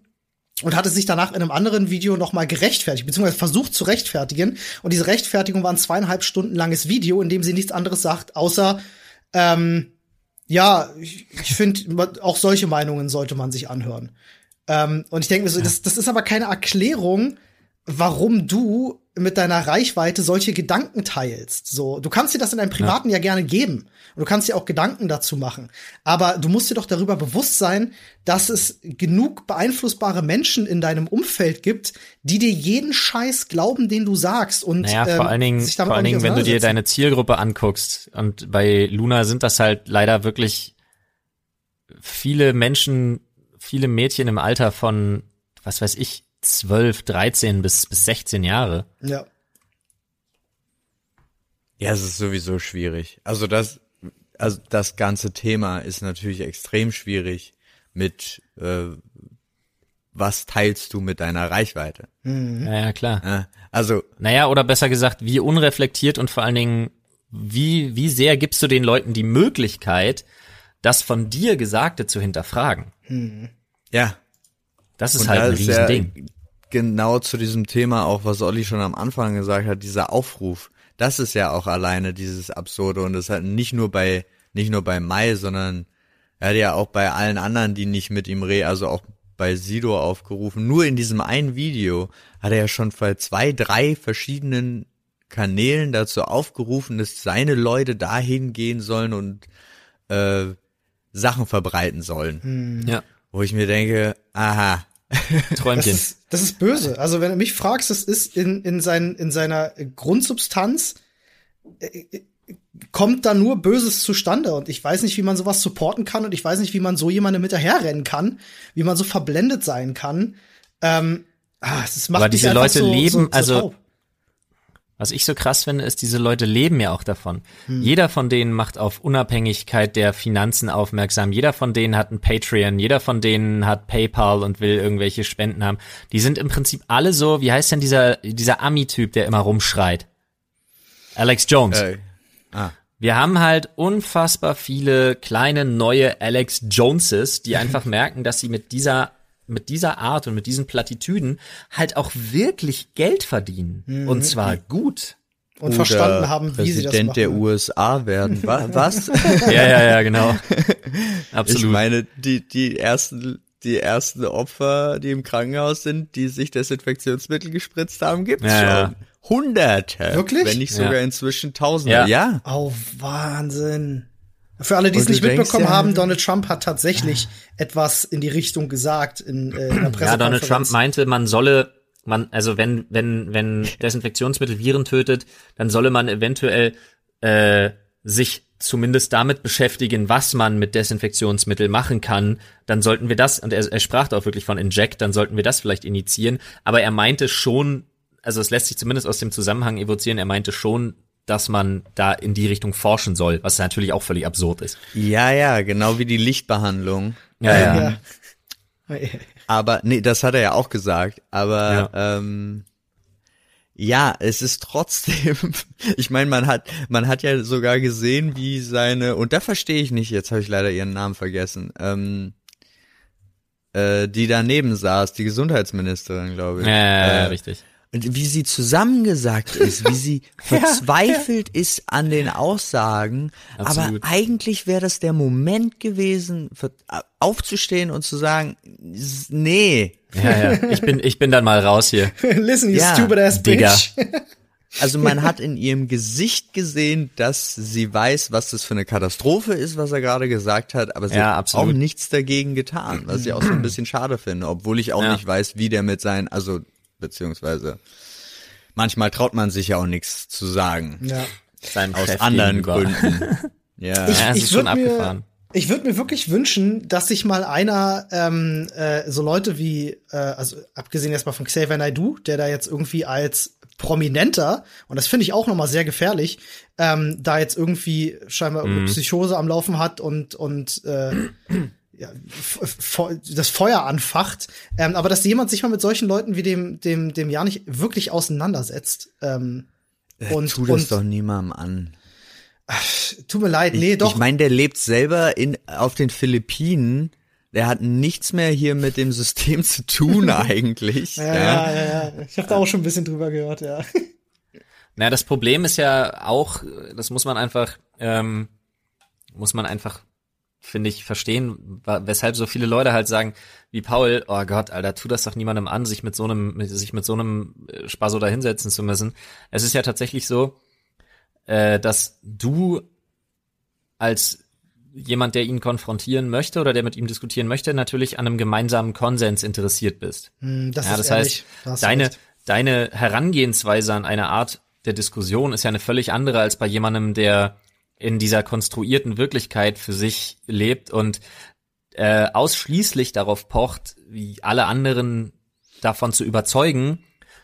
[0.62, 4.58] und hatte sich danach in einem anderen Video noch mal gerechtfertigt beziehungsweise versucht zu rechtfertigen.
[4.84, 8.36] Und diese Rechtfertigung war ein zweieinhalb Stunden langes Video, in dem sie nichts anderes sagt
[8.36, 8.80] außer
[9.34, 9.92] ähm,
[10.48, 14.12] ja, ich, ich finde, auch solche Meinungen sollte man sich anhören.
[14.68, 17.38] Ähm, und ich denke mir so, das, das ist aber keine Erklärung,
[17.86, 21.68] warum du mit deiner Reichweite solche Gedanken teilst.
[21.68, 24.50] So, du kannst dir das in deinem Privaten ja, ja gerne geben und du kannst
[24.50, 25.72] dir auch Gedanken dazu machen.
[26.04, 27.94] Aber du musst dir doch darüber bewusst sein,
[28.26, 34.06] dass es genug beeinflussbare Menschen in deinem Umfeld gibt, die dir jeden Scheiß glauben, den
[34.06, 34.64] du sagst.
[34.64, 38.12] Und naja, vor ähm, allen Dingen, vor allen Dingen, wenn du dir deine Zielgruppe anguckst
[38.14, 40.76] und bei Luna sind das halt leider wirklich
[42.02, 43.22] viele Menschen,
[43.58, 45.24] viele Mädchen im Alter von,
[45.64, 48.86] was weiß ich, 12, 13 bis, bis 16 Jahre.
[49.02, 49.26] Ja.
[51.78, 53.20] Ja, es ist sowieso schwierig.
[53.24, 53.82] Also das,
[54.38, 57.54] also das ganze Thema ist natürlich extrem schwierig
[57.94, 58.90] mit äh,
[60.16, 62.08] was teilst du mit deiner Reichweite?
[62.24, 63.22] Ja, ja, klar.
[63.24, 66.92] Ja, also, Naja, oder besser gesagt, wie unreflektiert und vor allen Dingen,
[67.30, 70.24] wie, wie sehr gibst du den Leuten die Möglichkeit,
[70.82, 72.94] das von dir Gesagte zu hinterfragen?
[73.92, 74.16] ja.
[74.98, 76.28] Das ist Und halt da ein ist ja Riesending.
[76.76, 80.72] Genau zu diesem Thema auch, was Olli schon am Anfang gesagt hat, dieser Aufruf.
[80.98, 84.82] Das ist ja auch alleine dieses Absurde und das halt nicht nur bei, nicht nur
[84.82, 85.86] bei Mai, sondern
[86.38, 89.04] er hat ja auch bei allen anderen, die nicht mit ihm reden, also auch
[89.38, 90.68] bei Sido aufgerufen.
[90.68, 92.10] Nur in diesem einen Video
[92.42, 94.86] hat er ja schon bei zwei, drei verschiedenen
[95.30, 99.48] Kanälen dazu aufgerufen, dass seine Leute dahin gehen sollen und
[100.10, 100.48] äh,
[101.14, 102.84] Sachen verbreiten sollen.
[102.86, 104.86] Ja, Wo ich mir denke, aha,
[105.50, 105.94] Das Träumchen.
[105.94, 106.98] ist, das ist böse.
[107.00, 110.96] Also wenn du mich fragst, das ist in, in, sein, in seiner Grundsubstanz
[111.80, 112.24] äh, äh,
[112.92, 116.34] kommt da nur Böses zustande und ich weiß nicht, wie man sowas supporten kann und
[116.34, 118.40] ich weiß nicht, wie man so jemandem hinterherrennen kann,
[118.74, 120.36] wie man so verblendet sein kann.
[120.82, 121.26] Ähm,
[121.62, 123.76] ah, das macht Aber diese Leute so, leben, so, so also- taub.
[124.98, 127.42] Was ich so krass finde, ist, diese Leute leben ja auch davon.
[127.68, 131.34] Jeder von denen macht auf Unabhängigkeit der Finanzen aufmerksam.
[131.34, 132.80] Jeder von denen hat ein Patreon.
[132.80, 135.80] Jeder von denen hat PayPal und will irgendwelche Spenden haben.
[136.14, 140.08] Die sind im Prinzip alle so, wie heißt denn dieser, dieser Ami-Typ, der immer rumschreit?
[141.16, 141.80] Alex Jones.
[141.82, 141.98] äh,
[142.54, 142.72] ah.
[142.98, 148.72] Wir haben halt unfassbar viele kleine neue Alex Joneses, die einfach merken, dass sie mit
[148.72, 149.12] dieser
[149.48, 151.40] mit dieser Art und mit diesen Plattitüden
[151.72, 154.06] halt auch wirklich Geld verdienen.
[154.08, 155.18] Und zwar gut.
[155.60, 157.16] und Oder verstanden haben, wie sie das Präsident machen.
[157.16, 158.44] der USA werden.
[158.44, 159.08] Wa- Was?
[159.48, 160.36] Ja, ja, ja, genau.
[160.50, 161.72] ich Absolut.
[161.72, 168.02] meine, die, die ersten, die ersten Opfer, die im Krankenhaus sind, die sich Desinfektionsmittel gespritzt
[168.02, 168.86] haben, gibt's Ja, ja.
[168.88, 168.96] schon.
[169.30, 170.14] Hunderte.
[170.16, 170.46] Wirklich?
[170.46, 170.86] Wenn nicht Ja.
[170.86, 171.94] sogar inzwischen Tausende.
[171.96, 172.06] Ja.
[172.06, 172.42] Ja.
[172.46, 174.06] Oh, Wahnsinn.
[174.60, 178.22] Für alle, die es nicht denkst mitbekommen ja- haben, Donald Trump hat tatsächlich etwas in
[178.22, 180.00] die Richtung gesagt in, äh, in der Pressekonferenz.
[180.00, 181.74] ja, Donald Trump meinte, man solle,
[182.06, 186.74] man, also wenn, wenn, wenn Desinfektionsmittel Viren tötet, dann solle man eventuell
[187.22, 187.72] äh,
[188.04, 193.52] sich zumindest damit beschäftigen, was man mit Desinfektionsmittel machen kann, dann sollten wir das, und
[193.52, 196.40] er, er sprach da auch wirklich von Inject, dann sollten wir das vielleicht initiieren.
[196.64, 197.86] Aber er meinte schon,
[198.22, 202.14] also es lässt sich zumindest aus dem Zusammenhang evozieren, er meinte schon, dass man da
[202.14, 204.78] in die Richtung forschen soll, was natürlich auch völlig absurd ist.
[204.94, 207.16] Ja, ja, genau wie die Lichtbehandlung.
[207.40, 207.98] Ja, ja.
[208.90, 208.98] Ja.
[209.48, 211.22] Aber, nee, das hat er ja auch gesagt.
[211.32, 212.18] Aber, Ja.
[212.18, 212.66] ähm,
[213.78, 215.36] ja, es ist trotzdem,
[215.98, 219.92] ich meine, man hat, man hat ja sogar gesehen, wie seine, und da verstehe ich
[219.92, 222.34] nicht, jetzt habe ich leider ihren Namen vergessen, ähm,
[223.74, 226.68] äh, die daneben saß, die Gesundheitsministerin, glaube ich.
[226.68, 227.64] Ja, ja, ja, äh, richtig.
[227.96, 233.32] Und wie sie zusammengesagt ist, wie sie verzweifelt ist an den Aussagen.
[233.58, 234.04] Absolut.
[234.04, 236.72] Aber eigentlich wäre das der Moment gewesen, ver-
[237.20, 238.58] aufzustehen und zu sagen,
[239.30, 239.94] nee.
[240.14, 240.70] Ja, ja.
[240.72, 242.12] Ich bin, ich bin dann mal raus hier.
[242.22, 243.72] Listen, you Ja, stupid ass Digga.
[243.74, 243.92] bitch.
[244.82, 249.54] Also man hat in ihrem Gesicht gesehen, dass sie weiß, was das für eine Katastrophe
[249.54, 253.26] ist, was er gerade gesagt hat, aber sie Ja, hat auch nichts dagegen getan, was
[253.26, 255.14] ich auch so ein bisschen schade finde, obwohl ich auch Ja.
[255.14, 256.60] nicht weiß, wie der mit seinen, also
[257.06, 257.80] beziehungsweise
[258.74, 261.00] manchmal traut man sich ja auch nichts zu sagen.
[261.02, 261.26] Ja.
[261.62, 262.84] Seinem Aus Chef anderen gegenüber.
[262.84, 263.38] Gründen.
[263.78, 264.08] Ja.
[264.10, 265.26] Ja, es ich ist schon abgefahren.
[265.52, 270.16] Ich würde mir wirklich wünschen, dass sich mal einer, ähm, äh, so Leute wie, äh,
[270.18, 275.24] also abgesehen erstmal von Xavier Naidoo, der da jetzt irgendwie als Prominenter, und das finde
[275.24, 276.40] ich auch nochmal sehr gefährlich,
[276.78, 278.70] ähm, da jetzt irgendwie scheinbar Mhm.
[278.70, 281.12] irgendeine Psychose am Laufen hat und, und äh,
[281.98, 282.12] ja,
[283.36, 284.48] das Feuer anfacht.
[284.78, 287.64] Ähm, aber dass jemand sich mal mit solchen Leuten wie dem, dem, dem ja nicht
[287.66, 289.10] wirklich auseinandersetzt.
[289.22, 289.68] Ähm,
[290.32, 291.98] und, Tu das und doch niemandem an.
[293.28, 294.12] tut mir leid, nee, ich, doch.
[294.12, 297.12] Ich meine, der lebt selber in auf den Philippinen.
[297.54, 301.16] Der hat nichts mehr hier mit dem System zu tun eigentlich.
[301.16, 302.12] ja, ja, ja, ja.
[302.28, 303.82] Ich habe da auch schon ein bisschen drüber gehört, ja.
[304.98, 306.64] Na, das Problem ist ja auch,
[306.96, 308.48] das muss man einfach, ähm,
[309.34, 310.02] muss man einfach,
[310.66, 313.34] finde ich, verstehen, weshalb so viele Leute halt sagen,
[313.72, 316.70] wie Paul, oh Gott, Alter, tu das doch niemandem an, sich mit so einem, mit,
[316.70, 319.14] sich mit so einem äh, Spaß da hinsetzen zu müssen.
[319.52, 320.58] Es ist ja tatsächlich so,
[321.46, 322.82] äh, dass du
[323.98, 324.40] als
[324.94, 328.94] jemand, der ihn konfrontieren möchte oder der mit ihm diskutieren möchte, natürlich an einem gemeinsamen
[328.94, 330.32] Konsens interessiert bist.
[330.40, 332.10] Hm, Das ja, ist das heißt, Da hast du deine,
[332.46, 337.14] deine Herangehensweise an eine Art der Diskussion ist ja eine völlig andere als bei jemandem,
[337.14, 337.58] der
[337.98, 341.20] in dieser konstruierten Wirklichkeit für sich lebt und
[341.94, 345.32] äh, ausschließlich darauf pocht, wie alle anderen
[345.82, 347.04] davon zu überzeugen,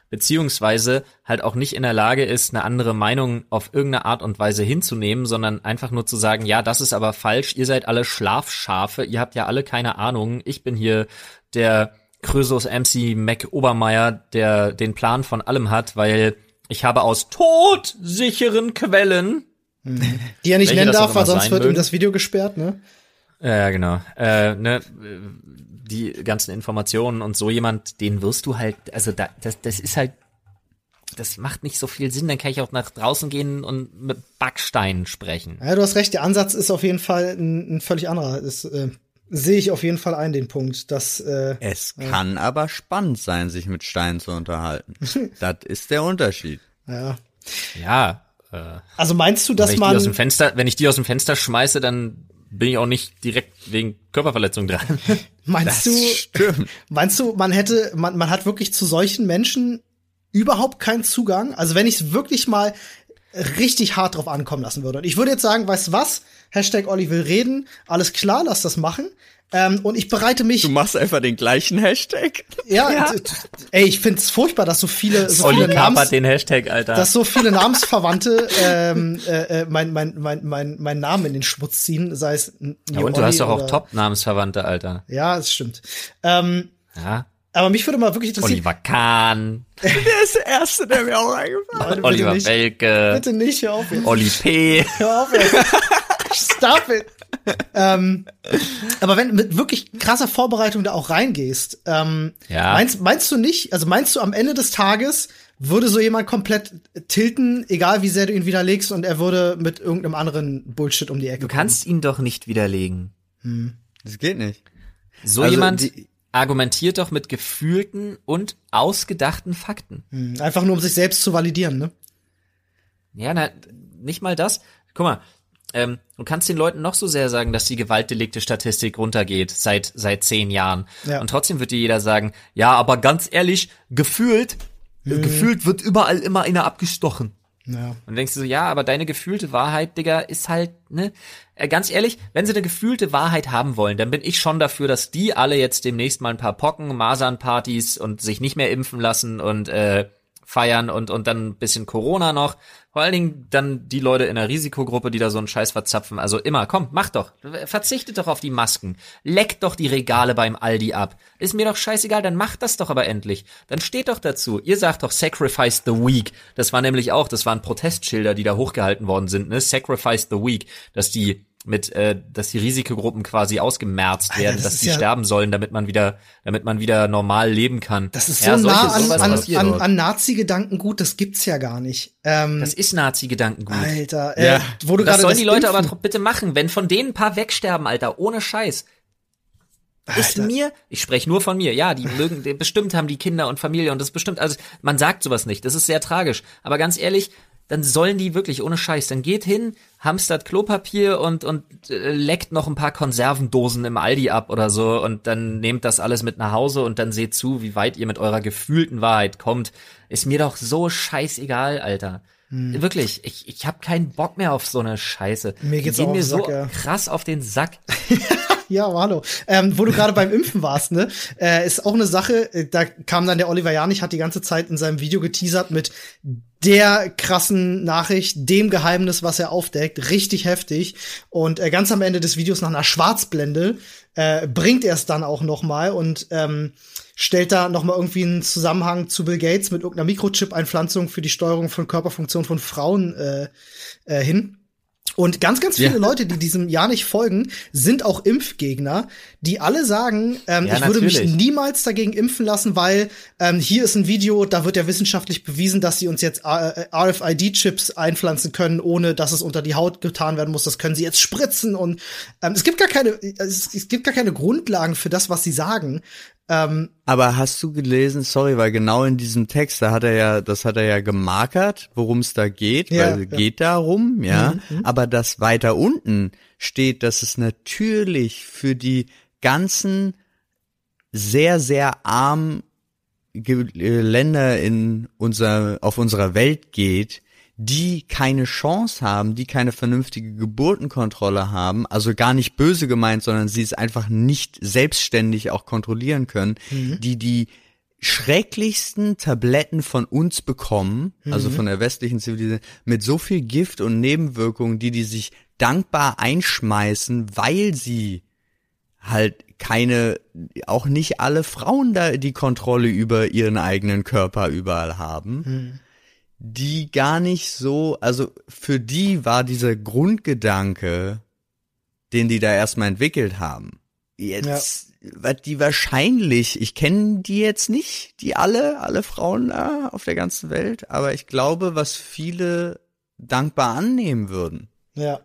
[0.09, 4.39] beziehungsweise halt auch nicht in der Lage ist, eine andere Meinung auf irgendeine Art und
[4.39, 8.03] Weise hinzunehmen, sondern einfach nur zu sagen, ja, das ist aber falsch, ihr seid alle
[8.03, 11.07] Schlafschafe, ihr habt ja alle keine Ahnung, ich bin hier
[11.53, 16.35] der Krösus MC Mac Obermeier, der den Plan von allem hat, weil
[16.67, 19.45] ich habe aus todsicheren Quellen,
[19.83, 22.79] Die er nicht nennen darf, weil sonst wird ihm das Video gesperrt, ne?
[23.41, 24.81] ja genau, äh, ne,
[25.91, 29.97] die ganzen Informationen und so jemand, den wirst du halt, also da, das, das ist
[29.97, 30.13] halt,
[31.17, 34.17] das macht nicht so viel Sinn, dann kann ich auch nach draußen gehen und mit
[34.39, 35.57] Backsteinen sprechen.
[35.61, 38.41] Ja, du hast recht, der Ansatz ist auf jeden Fall ein, ein völlig anderer.
[38.41, 38.89] Das äh,
[39.29, 43.49] sehe ich auf jeden Fall ein, den Punkt, dass äh, Es kann aber spannend sein,
[43.49, 44.93] sich mit Steinen zu unterhalten.
[45.39, 46.59] das ist der Unterschied.
[46.87, 47.17] ja.
[47.81, 50.75] Ja, äh, Also meinst du, dass wenn ich die aus dem man Fenster, wenn ich
[50.75, 54.99] die aus dem Fenster schmeiße, dann bin ich auch nicht direkt wegen Körperverletzung dran.
[55.45, 56.67] meinst du Stimmt.
[56.89, 59.81] meinst du, man hätte man man hat wirklich zu solchen Menschen
[60.31, 61.53] überhaupt keinen Zugang?
[61.53, 62.73] Also wenn ich es wirklich mal
[63.57, 64.99] richtig hart drauf ankommen lassen würde.
[64.99, 66.21] Und ich würde jetzt sagen, weißt du was?
[66.49, 67.67] Hashtag Olli will reden.
[67.87, 69.09] Alles klar, lass das machen.
[69.53, 70.61] Ähm, und ich bereite mich.
[70.61, 72.45] Du machst einfach den gleichen Hashtag.
[72.65, 73.21] Ja, t-
[73.71, 76.93] ey, ich find's furchtbar, dass so viele, so Olli viele Namens, kapert den Hashtag, Alter.
[76.95, 81.43] dass so viele Namensverwandte ähm, äh, äh, mein, mein, mein, mein, mein Namen in den
[81.43, 85.03] Schmutz ziehen, sei es ein ja, und du Olli hast doch auch Top-Namensverwandte, Alter.
[85.09, 85.81] Ja, das stimmt.
[86.23, 87.25] Ähm, Ja.
[87.53, 88.53] Aber mich würde mal wirklich interessieren.
[88.53, 89.91] Oliver Kahn, Der
[90.23, 93.91] ist der Erste, der mir auch eingefallen bitte Oliver nicht, Welke, Bitte nicht, hör auf
[93.91, 94.05] jetzt.
[94.05, 94.85] Olli P.
[94.97, 95.55] Hör auf jetzt.
[96.33, 97.05] Stop it.
[97.73, 98.25] ähm,
[98.99, 102.73] aber wenn mit wirklich krasser Vorbereitung da auch reingehst, ähm, Ja.
[102.73, 106.73] meinst, meinst du nicht, also meinst du am Ende des Tages würde so jemand komplett
[107.07, 111.19] tilten, egal wie sehr du ihn widerlegst und er würde mit irgendeinem anderen Bullshit um
[111.19, 113.11] die Ecke Du kannst ihn doch nicht widerlegen.
[114.03, 114.63] Das geht nicht.
[115.23, 120.03] So Also jemand die- argumentiert doch mit gefühlten und ausgedachten Fakten.
[120.09, 120.39] kommen.
[120.41, 121.91] Einfach nur um sich selbst zu validieren, ne?
[123.13, 123.49] Ja, na,
[124.01, 124.61] nicht mal das.
[124.93, 125.21] Guck mal,
[125.73, 130.23] ähm, du kannst den Leuten noch so sehr sagen, dass die Gewaltdelikte-Statistik runtergeht seit seit
[130.23, 130.87] zehn Jahren.
[131.05, 131.19] Ja.
[131.21, 134.57] Und trotzdem wird dir jeder sagen, ja, aber ganz ehrlich, gefühlt,
[135.03, 135.21] Mhm.
[135.23, 137.31] gefühlt wird überall immer einer abgestochen.
[137.65, 137.95] Ja.
[138.07, 141.11] Und denkst du so, ja, aber deine gefühlte Wahrheit, Digga, ist halt, ne?
[141.55, 144.87] Äh, ganz ehrlich, wenn sie eine gefühlte Wahrheit haben wollen, dann bin ich schon dafür,
[144.87, 148.99] dass die alle jetzt demnächst mal ein paar Pocken, Masernpartys und sich nicht mehr impfen
[148.99, 150.09] lassen und äh,
[150.51, 152.57] feiern und und dann ein bisschen Corona noch.
[152.91, 156.19] Vor allen Dingen dann die Leute in der Risikogruppe, die da so einen Scheiß verzapfen.
[156.19, 157.31] Also immer, komm, mach doch.
[157.65, 158.97] Verzichtet doch auf die Masken.
[159.23, 161.15] Leckt doch die Regale beim Aldi ab.
[161.39, 163.45] Ist mir doch scheißegal, dann macht das doch aber endlich.
[163.67, 164.59] Dann steht doch dazu.
[164.59, 166.33] Ihr sagt doch Sacrifice the Weak.
[166.55, 169.61] Das war nämlich auch, das waren Protestschilder, die da hochgehalten worden sind, ne?
[169.61, 174.63] Sacrifice the Weak, dass die mit, äh, dass die Risikogruppen quasi ausgemerzt Alter, werden, das
[174.63, 178.09] dass ist die ja- sterben sollen, damit man wieder, damit man wieder normal leben kann.
[178.11, 182.15] Das ist Ja, so nah an, an, an, an Nazi-Gedankengut, das gibt's ja gar nicht.
[182.23, 183.75] Ähm, Das ist Nazi-Gedankengut.
[183.75, 184.61] Alter, äh, Ja.
[184.85, 186.55] wo du das sollen das die Leute Impfen- aber doch bitte machen.
[186.55, 188.85] Wenn von denen ein paar wegsterben, Alter, ohne Scheiß.
[190.17, 190.41] Ist Alter.
[190.51, 193.59] mir, ich spreche nur von mir, ja, die mögen, die- bestimmt haben die Kinder und
[193.59, 196.41] Familie und das ist bestimmt, also man sagt sowas nicht, das ist sehr tragisch.
[196.63, 197.29] Aber ganz ehrlich,
[197.67, 202.51] dann sollen die wirklich ohne Scheiß, dann geht hin, hamstert Klopapier und und äh, leckt
[202.51, 206.37] noch ein paar Konservendosen im Aldi ab oder so und dann nehmt das alles mit
[206.37, 209.71] nach Hause und dann seht zu, wie weit ihr mit eurer gefühlten Wahrheit kommt.
[210.09, 212.21] Ist mir doch so scheißegal, Alter.
[212.51, 212.81] Hm.
[212.81, 215.55] Wirklich, ich, ich habe keinen Bock mehr auf so eine Scheiße.
[215.61, 216.65] Mir geht's Die gehen auch mir den so Sack, ja.
[216.67, 217.79] krass auf den Sack.
[218.71, 219.21] Ja, hallo.
[219.47, 221.09] Ähm, wo du gerade beim Impfen warst, ne,
[221.41, 224.41] äh, ist auch eine Sache, äh, da kam dann der Oliver Janich, hat die ganze
[224.41, 225.91] Zeit in seinem Video geteasert mit
[226.63, 230.95] der krassen Nachricht, dem Geheimnis, was er aufdeckt, richtig heftig.
[231.29, 233.77] Und äh, ganz am Ende des Videos nach einer Schwarzblende
[234.15, 236.71] äh, bringt er es dann auch noch mal und ähm,
[237.21, 241.29] stellt da noch mal irgendwie einen Zusammenhang zu Bill Gates mit irgendeiner Mikrochip-Einpflanzung für die
[241.29, 243.47] Steuerung von Körperfunktionen von Frauen äh,
[244.05, 244.57] äh, hin.
[245.17, 245.97] Und ganz, ganz viele Ja.
[245.97, 249.09] Leute, die diesem Jahr nicht folgen, sind auch Impfgegner,
[249.41, 251.35] die alle sagen, ähm, Ja, ich würde mich natürlich.
[251.35, 255.81] niemals dagegen impfen lassen, weil ähm, hier ist ein Video, da wird ja wissenschaftlich bewiesen,
[255.81, 260.37] dass sie uns jetzt äh, RFID-Chips einpflanzen können, ohne dass es unter die Haut getan
[260.37, 260.63] werden muss.
[260.63, 261.99] Das können sie jetzt spritzen und
[262.41, 265.51] ähm, es gibt gar keine, es, es gibt gar keine Grundlagen für das, was sie
[265.51, 266.01] sagen.
[266.49, 270.41] Ähm, Aber hast du gelesen, sorry, weil genau in diesem Text, da hat er ja,
[270.41, 273.25] das hat er ja gemarkert, worum es da geht, Ja, weil ja.
[273.25, 274.55] geht darum, ja.
[274.83, 279.05] Aber das weiter unten steht, dass es natürlich für die
[279.41, 280.15] ganzen
[281.11, 282.63] sehr, sehr armen
[283.33, 283.53] äh,
[284.01, 287.21] Länder in unser, auf unserer Welt geht,
[287.63, 293.47] die keine Chance haben, die keine vernünftige Geburtenkontrolle haben, also gar nicht böse gemeint, sondern
[293.47, 297.47] sie es einfach nicht selbstständig auch kontrollieren können, die die
[297.99, 303.99] schrecklichsten Tabletten von uns bekommen, also von der westlichen Zivilisation, mit so viel Gift und
[303.99, 308.23] Nebenwirkungen, die die sich dankbar einschmeißen, weil sie
[308.99, 310.19] halt keine,
[310.65, 315.79] auch nicht alle Frauen da die Kontrolle über ihren eigenen Körper überall haben, hm.
[316.43, 321.21] Die gar nicht so, also für die war dieser Grundgedanke,
[322.13, 323.79] den die da erstmal entwickelt haben,
[324.17, 325.33] jetzt, ja.
[325.33, 330.49] die wahrscheinlich, ich kenne die jetzt nicht, die alle, alle Frauen da auf der ganzen
[330.49, 332.79] Welt, aber ich glaube, was viele
[333.19, 334.67] dankbar annehmen würden.
[334.95, 335.19] Ja.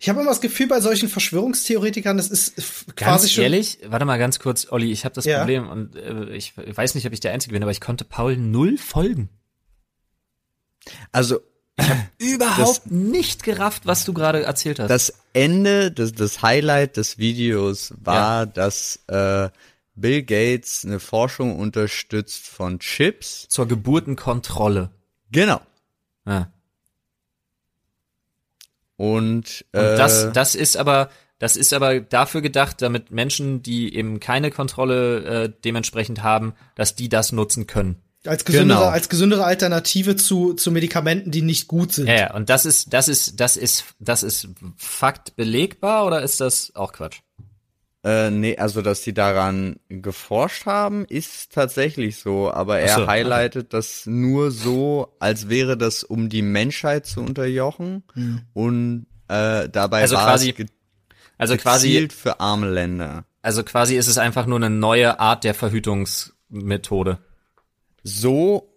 [0.00, 2.56] Ich habe immer das Gefühl bei solchen Verschwörungstheoretikern, das ist
[2.96, 3.44] quasi ganz schon.
[3.44, 5.38] Ehrlich, warte mal ganz kurz, Olli, ich habe das ja.
[5.40, 8.38] Problem und äh, ich weiß nicht, ob ich der Einzige bin, aber ich konnte Paul
[8.38, 9.28] null folgen.
[11.12, 11.40] Also
[11.78, 14.88] ich habe überhaupt das, nicht gerafft, was du gerade erzählt hast.
[14.88, 18.46] Das Ende, das, das Highlight des Videos war, ja.
[18.46, 19.48] dass äh,
[19.94, 24.90] Bill Gates eine Forschung unterstützt von Chips zur Geburtenkontrolle.
[25.30, 25.60] Genau.
[26.26, 26.52] Ja.
[28.96, 33.94] Und, äh, Und das, das ist aber, das ist aber dafür gedacht, damit Menschen, die
[33.96, 37.96] eben keine Kontrolle äh, dementsprechend haben, dass die das nutzen können.
[38.24, 38.90] Als gesündere, genau.
[38.90, 42.06] als gesündere Alternative zu, zu Medikamenten, die nicht gut sind.
[42.06, 46.40] Ja, ja, und das ist, das ist, das ist, das ist Fakt belegbar oder ist
[46.40, 47.20] das auch Quatsch?
[48.04, 53.66] Äh, nee, also dass die daran geforscht haben, ist tatsächlich so, aber er so, highlightet
[53.66, 53.76] okay.
[53.76, 58.42] das nur so, als wäre das um die Menschheit zu unterjochen hm.
[58.54, 60.66] und äh, dabei also war quasi, es ge
[61.38, 63.24] also quasi für arme Länder.
[63.40, 67.18] Also quasi ist es einfach nur eine neue Art der Verhütungsmethode.
[68.02, 68.68] So.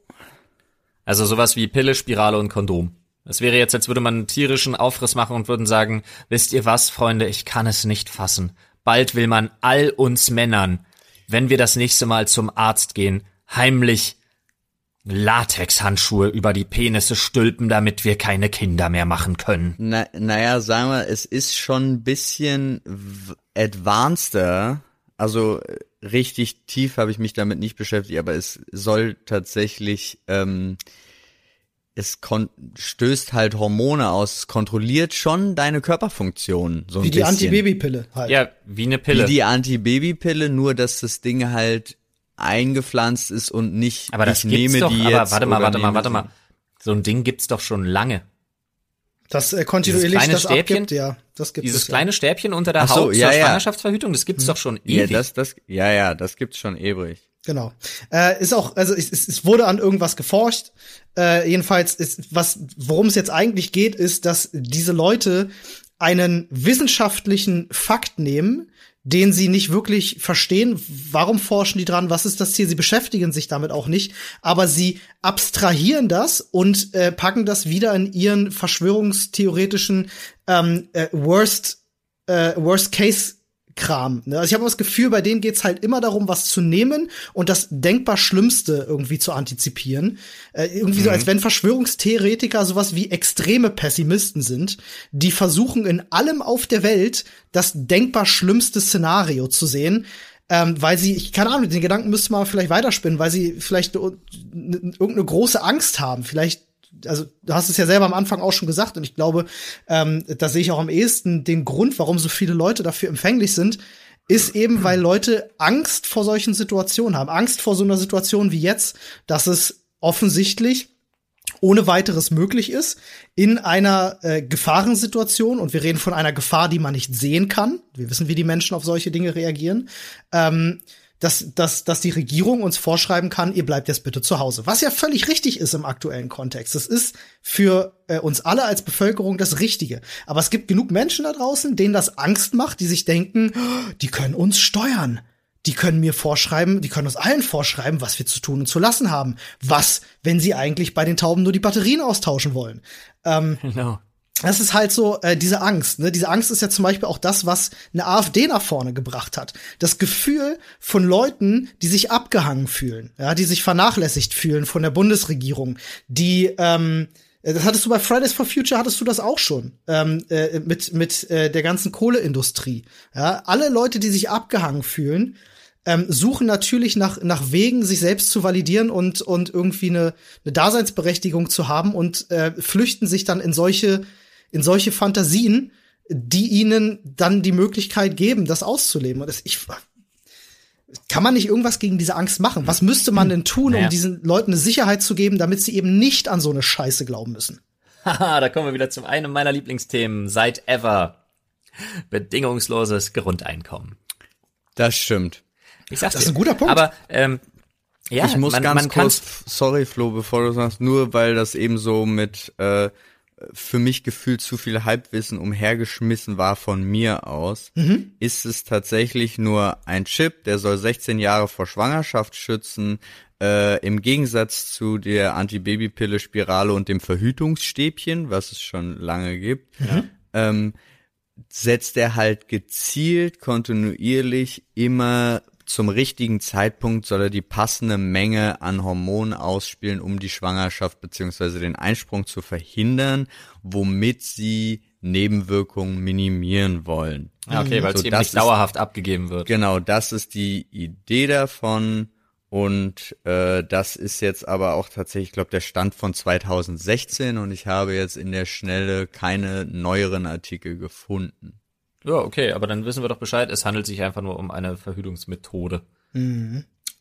[1.05, 2.95] Also sowas wie Pille, Spirale und Kondom.
[3.25, 6.65] Es wäre jetzt, als würde man einen tierischen Aufriss machen und würden sagen, wisst ihr
[6.65, 8.51] was, Freunde, ich kann es nicht fassen.
[8.83, 10.85] Bald will man all uns Männern,
[11.27, 14.17] wenn wir das nächste Mal zum Arzt gehen, heimlich
[15.05, 19.75] Latexhandschuhe über die Penisse stülpen, damit wir keine Kinder mehr machen können.
[19.77, 22.81] Na, naja, sagen wir, es ist schon ein bisschen
[23.55, 24.81] advanceder.
[25.17, 25.77] Also äh,
[26.11, 30.77] richtig tief habe ich mich damit nicht beschäftigt, aber es soll tatsächlich ähm,
[31.95, 32.19] es
[32.75, 37.23] stößt halt Hormone aus, es kontrolliert schon deine Körperfunktion so ein Wie die.
[37.23, 38.29] Antibabypille halt.
[38.29, 39.23] Ja, wie eine Pille.
[39.23, 41.97] Wie die Antibabypille, nur dass das Ding halt
[42.35, 45.77] eingepflanzt ist und nicht aber das ich nehme doch, die aber jetzt warte mal, warte
[45.77, 46.29] mal, warte mal.
[46.81, 48.23] So ein Ding gibt's doch schon lange.
[49.29, 52.13] Das äh, kontinuierlich das Stäbchen, abgibt, ja, das gibt Dieses es, kleine ja.
[52.13, 53.45] Stäbchen unter der so, Haut ja, zur ja.
[53.45, 54.47] Schwangerschaftsverhütung, das gibt's hm.
[54.47, 55.09] doch schon ewig.
[55.09, 57.27] Ja, das, das, ja, ja, das gibt's schon ewig.
[57.45, 57.71] Genau.
[58.11, 60.71] Äh, ist auch, also es, es wurde an irgendwas geforscht.
[61.17, 65.49] Äh, jedenfalls ist, was, worum es jetzt eigentlich geht, ist, dass diese Leute
[65.97, 68.71] einen wissenschaftlichen Fakt nehmen,
[69.05, 70.81] den sie nicht wirklich verstehen.
[71.11, 72.09] Warum forschen die dran?
[72.09, 72.67] Was ist das Ziel?
[72.67, 77.93] Sie beschäftigen sich damit auch nicht, aber sie abstrahieren das und äh, packen das wieder
[77.93, 80.09] in ihren verschwörungstheoretischen
[80.47, 81.83] ähm, äh, Worst
[82.25, 83.35] äh, Worst Case
[83.75, 84.21] Kram.
[84.25, 84.37] Ne?
[84.39, 87.49] Also ich habe das Gefühl, bei denen geht's halt immer darum, was zu nehmen und
[87.49, 90.17] das denkbar Schlimmste irgendwie zu antizipieren.
[90.53, 91.05] Äh, irgendwie mhm.
[91.05, 94.77] so, als wenn Verschwörungstheoretiker sowas wie extreme Pessimisten sind,
[95.11, 100.05] die versuchen in allem auf der Welt das denkbar schlimmste Szenario zu sehen.
[100.47, 103.95] Ähm, weil sie, ich keine Ahnung, den Gedanken müsste man vielleicht weiterspinnen, weil sie vielleicht
[103.95, 106.64] irgendeine große Angst haben, vielleicht
[107.05, 109.45] also du hast es ja selber am Anfang auch schon gesagt und ich glaube,
[109.87, 113.53] ähm, da sehe ich auch am ehesten den Grund, warum so viele Leute dafür empfänglich
[113.53, 113.79] sind,
[114.27, 117.29] ist eben, weil Leute Angst vor solchen Situationen haben.
[117.29, 120.89] Angst vor so einer Situation wie jetzt, dass es offensichtlich
[121.61, 122.97] ohne weiteres möglich ist,
[123.35, 127.81] in einer äh, Gefahrensituation, und wir reden von einer Gefahr, die man nicht sehen kann,
[127.95, 129.89] wir wissen, wie die Menschen auf solche Dinge reagieren,
[130.31, 130.81] ähm,
[131.25, 134.67] dass, dass, dass die Regierung uns vorschreiben kann, ihr bleibt jetzt bitte zu Hause.
[134.67, 136.75] Was ja völlig richtig ist im aktuellen Kontext.
[136.75, 140.01] Das ist für äh, uns alle als Bevölkerung das Richtige.
[140.27, 143.91] Aber es gibt genug Menschen da draußen, denen das Angst macht, die sich denken, oh,
[144.03, 145.19] die können uns steuern.
[145.65, 148.77] Die können mir vorschreiben, die können uns allen vorschreiben, was wir zu tun und zu
[148.77, 149.37] lassen haben.
[149.63, 152.83] Was, wenn sie eigentlich bei den Tauben nur die Batterien austauschen wollen?
[153.23, 153.97] Ähm, genau
[154.41, 155.99] das ist halt so äh, diese Angst.
[155.99, 156.11] Ne?
[156.11, 159.53] Diese Angst ist ja zum Beispiel auch das, was eine AfD nach vorne gebracht hat.
[159.79, 164.89] Das Gefühl von Leuten, die sich abgehangen fühlen, ja, die sich vernachlässigt fühlen von der
[164.89, 165.77] Bundesregierung,
[166.09, 167.07] die ähm,
[167.43, 170.59] äh, das hattest du bei Fridays for Future, hattest du das auch schon ähm, äh,
[170.59, 172.83] mit mit äh, der ganzen Kohleindustrie.
[173.15, 175.37] Ja, alle Leute, die sich abgehangen fühlen,
[175.85, 180.51] ähm, suchen natürlich nach, nach Wegen, sich selbst zu validieren und, und irgendwie eine, eine
[180.51, 184.01] Daseinsberechtigung zu haben und äh, flüchten sich dann in solche
[184.55, 185.71] in solche Fantasien,
[186.09, 189.21] die ihnen dann die Möglichkeit geben, das auszuleben.
[189.21, 189.59] Und das, ich,
[191.09, 192.67] kann man nicht irgendwas gegen diese Angst machen?
[192.67, 193.85] Was müsste man denn tun, naja.
[193.85, 197.05] um diesen Leuten eine Sicherheit zu geben, damit sie eben nicht an so eine Scheiße
[197.05, 197.59] glauben müssen?
[198.05, 201.25] Haha, da kommen wir wieder zum einen meiner Lieblingsthemen seit ever.
[202.09, 203.97] Bedingungsloses Grundeinkommen.
[204.75, 205.43] Das stimmt.
[205.89, 206.31] Ich sag's Das ist dir.
[206.31, 206.71] ein guter Punkt.
[206.71, 207.41] Aber ähm,
[208.09, 211.55] ja, ich muss man, ganz man kurz, sorry Flo, bevor du sagst, nur weil das
[211.55, 212.89] eben so mit äh,
[213.53, 218.11] für mich gefühlt zu viel Halbwissen umhergeschmissen war von mir aus, Mhm.
[218.19, 222.99] ist es tatsächlich nur ein Chip, der soll 16 Jahre vor Schwangerschaft schützen,
[223.41, 229.75] äh, im Gegensatz zu der Antibabypille Spirale und dem Verhütungsstäbchen, was es schon lange gibt.
[230.33, 230.73] Ähm,
[231.49, 238.83] setzt er halt gezielt, kontinuierlich immer zum richtigen Zeitpunkt soll er die passende Menge an
[238.83, 243.27] Hormonen ausspielen, um die Schwangerschaft beziehungsweise den Einsprung zu verhindern,
[243.63, 247.31] womit sie Nebenwirkungen minimieren wollen.
[247.49, 249.47] Ja, okay, weil es So, eben das nicht ist- dauerhaft abgegeben wird.
[249.47, 252.09] Genau, das ist die Idee davon.
[252.49, 257.51] Und äh, das ist jetzt aber auch tatsächlich, ich glaube, der Stand von 2016 und
[257.51, 261.59] ich habe jetzt in der Schnelle keine neueren Artikel gefunden.
[262.05, 264.77] Ja, okay, aber dann wissen wir doch Bescheid, es handelt sich einfach nur um eine
[264.77, 265.81] Verhütungsmethode.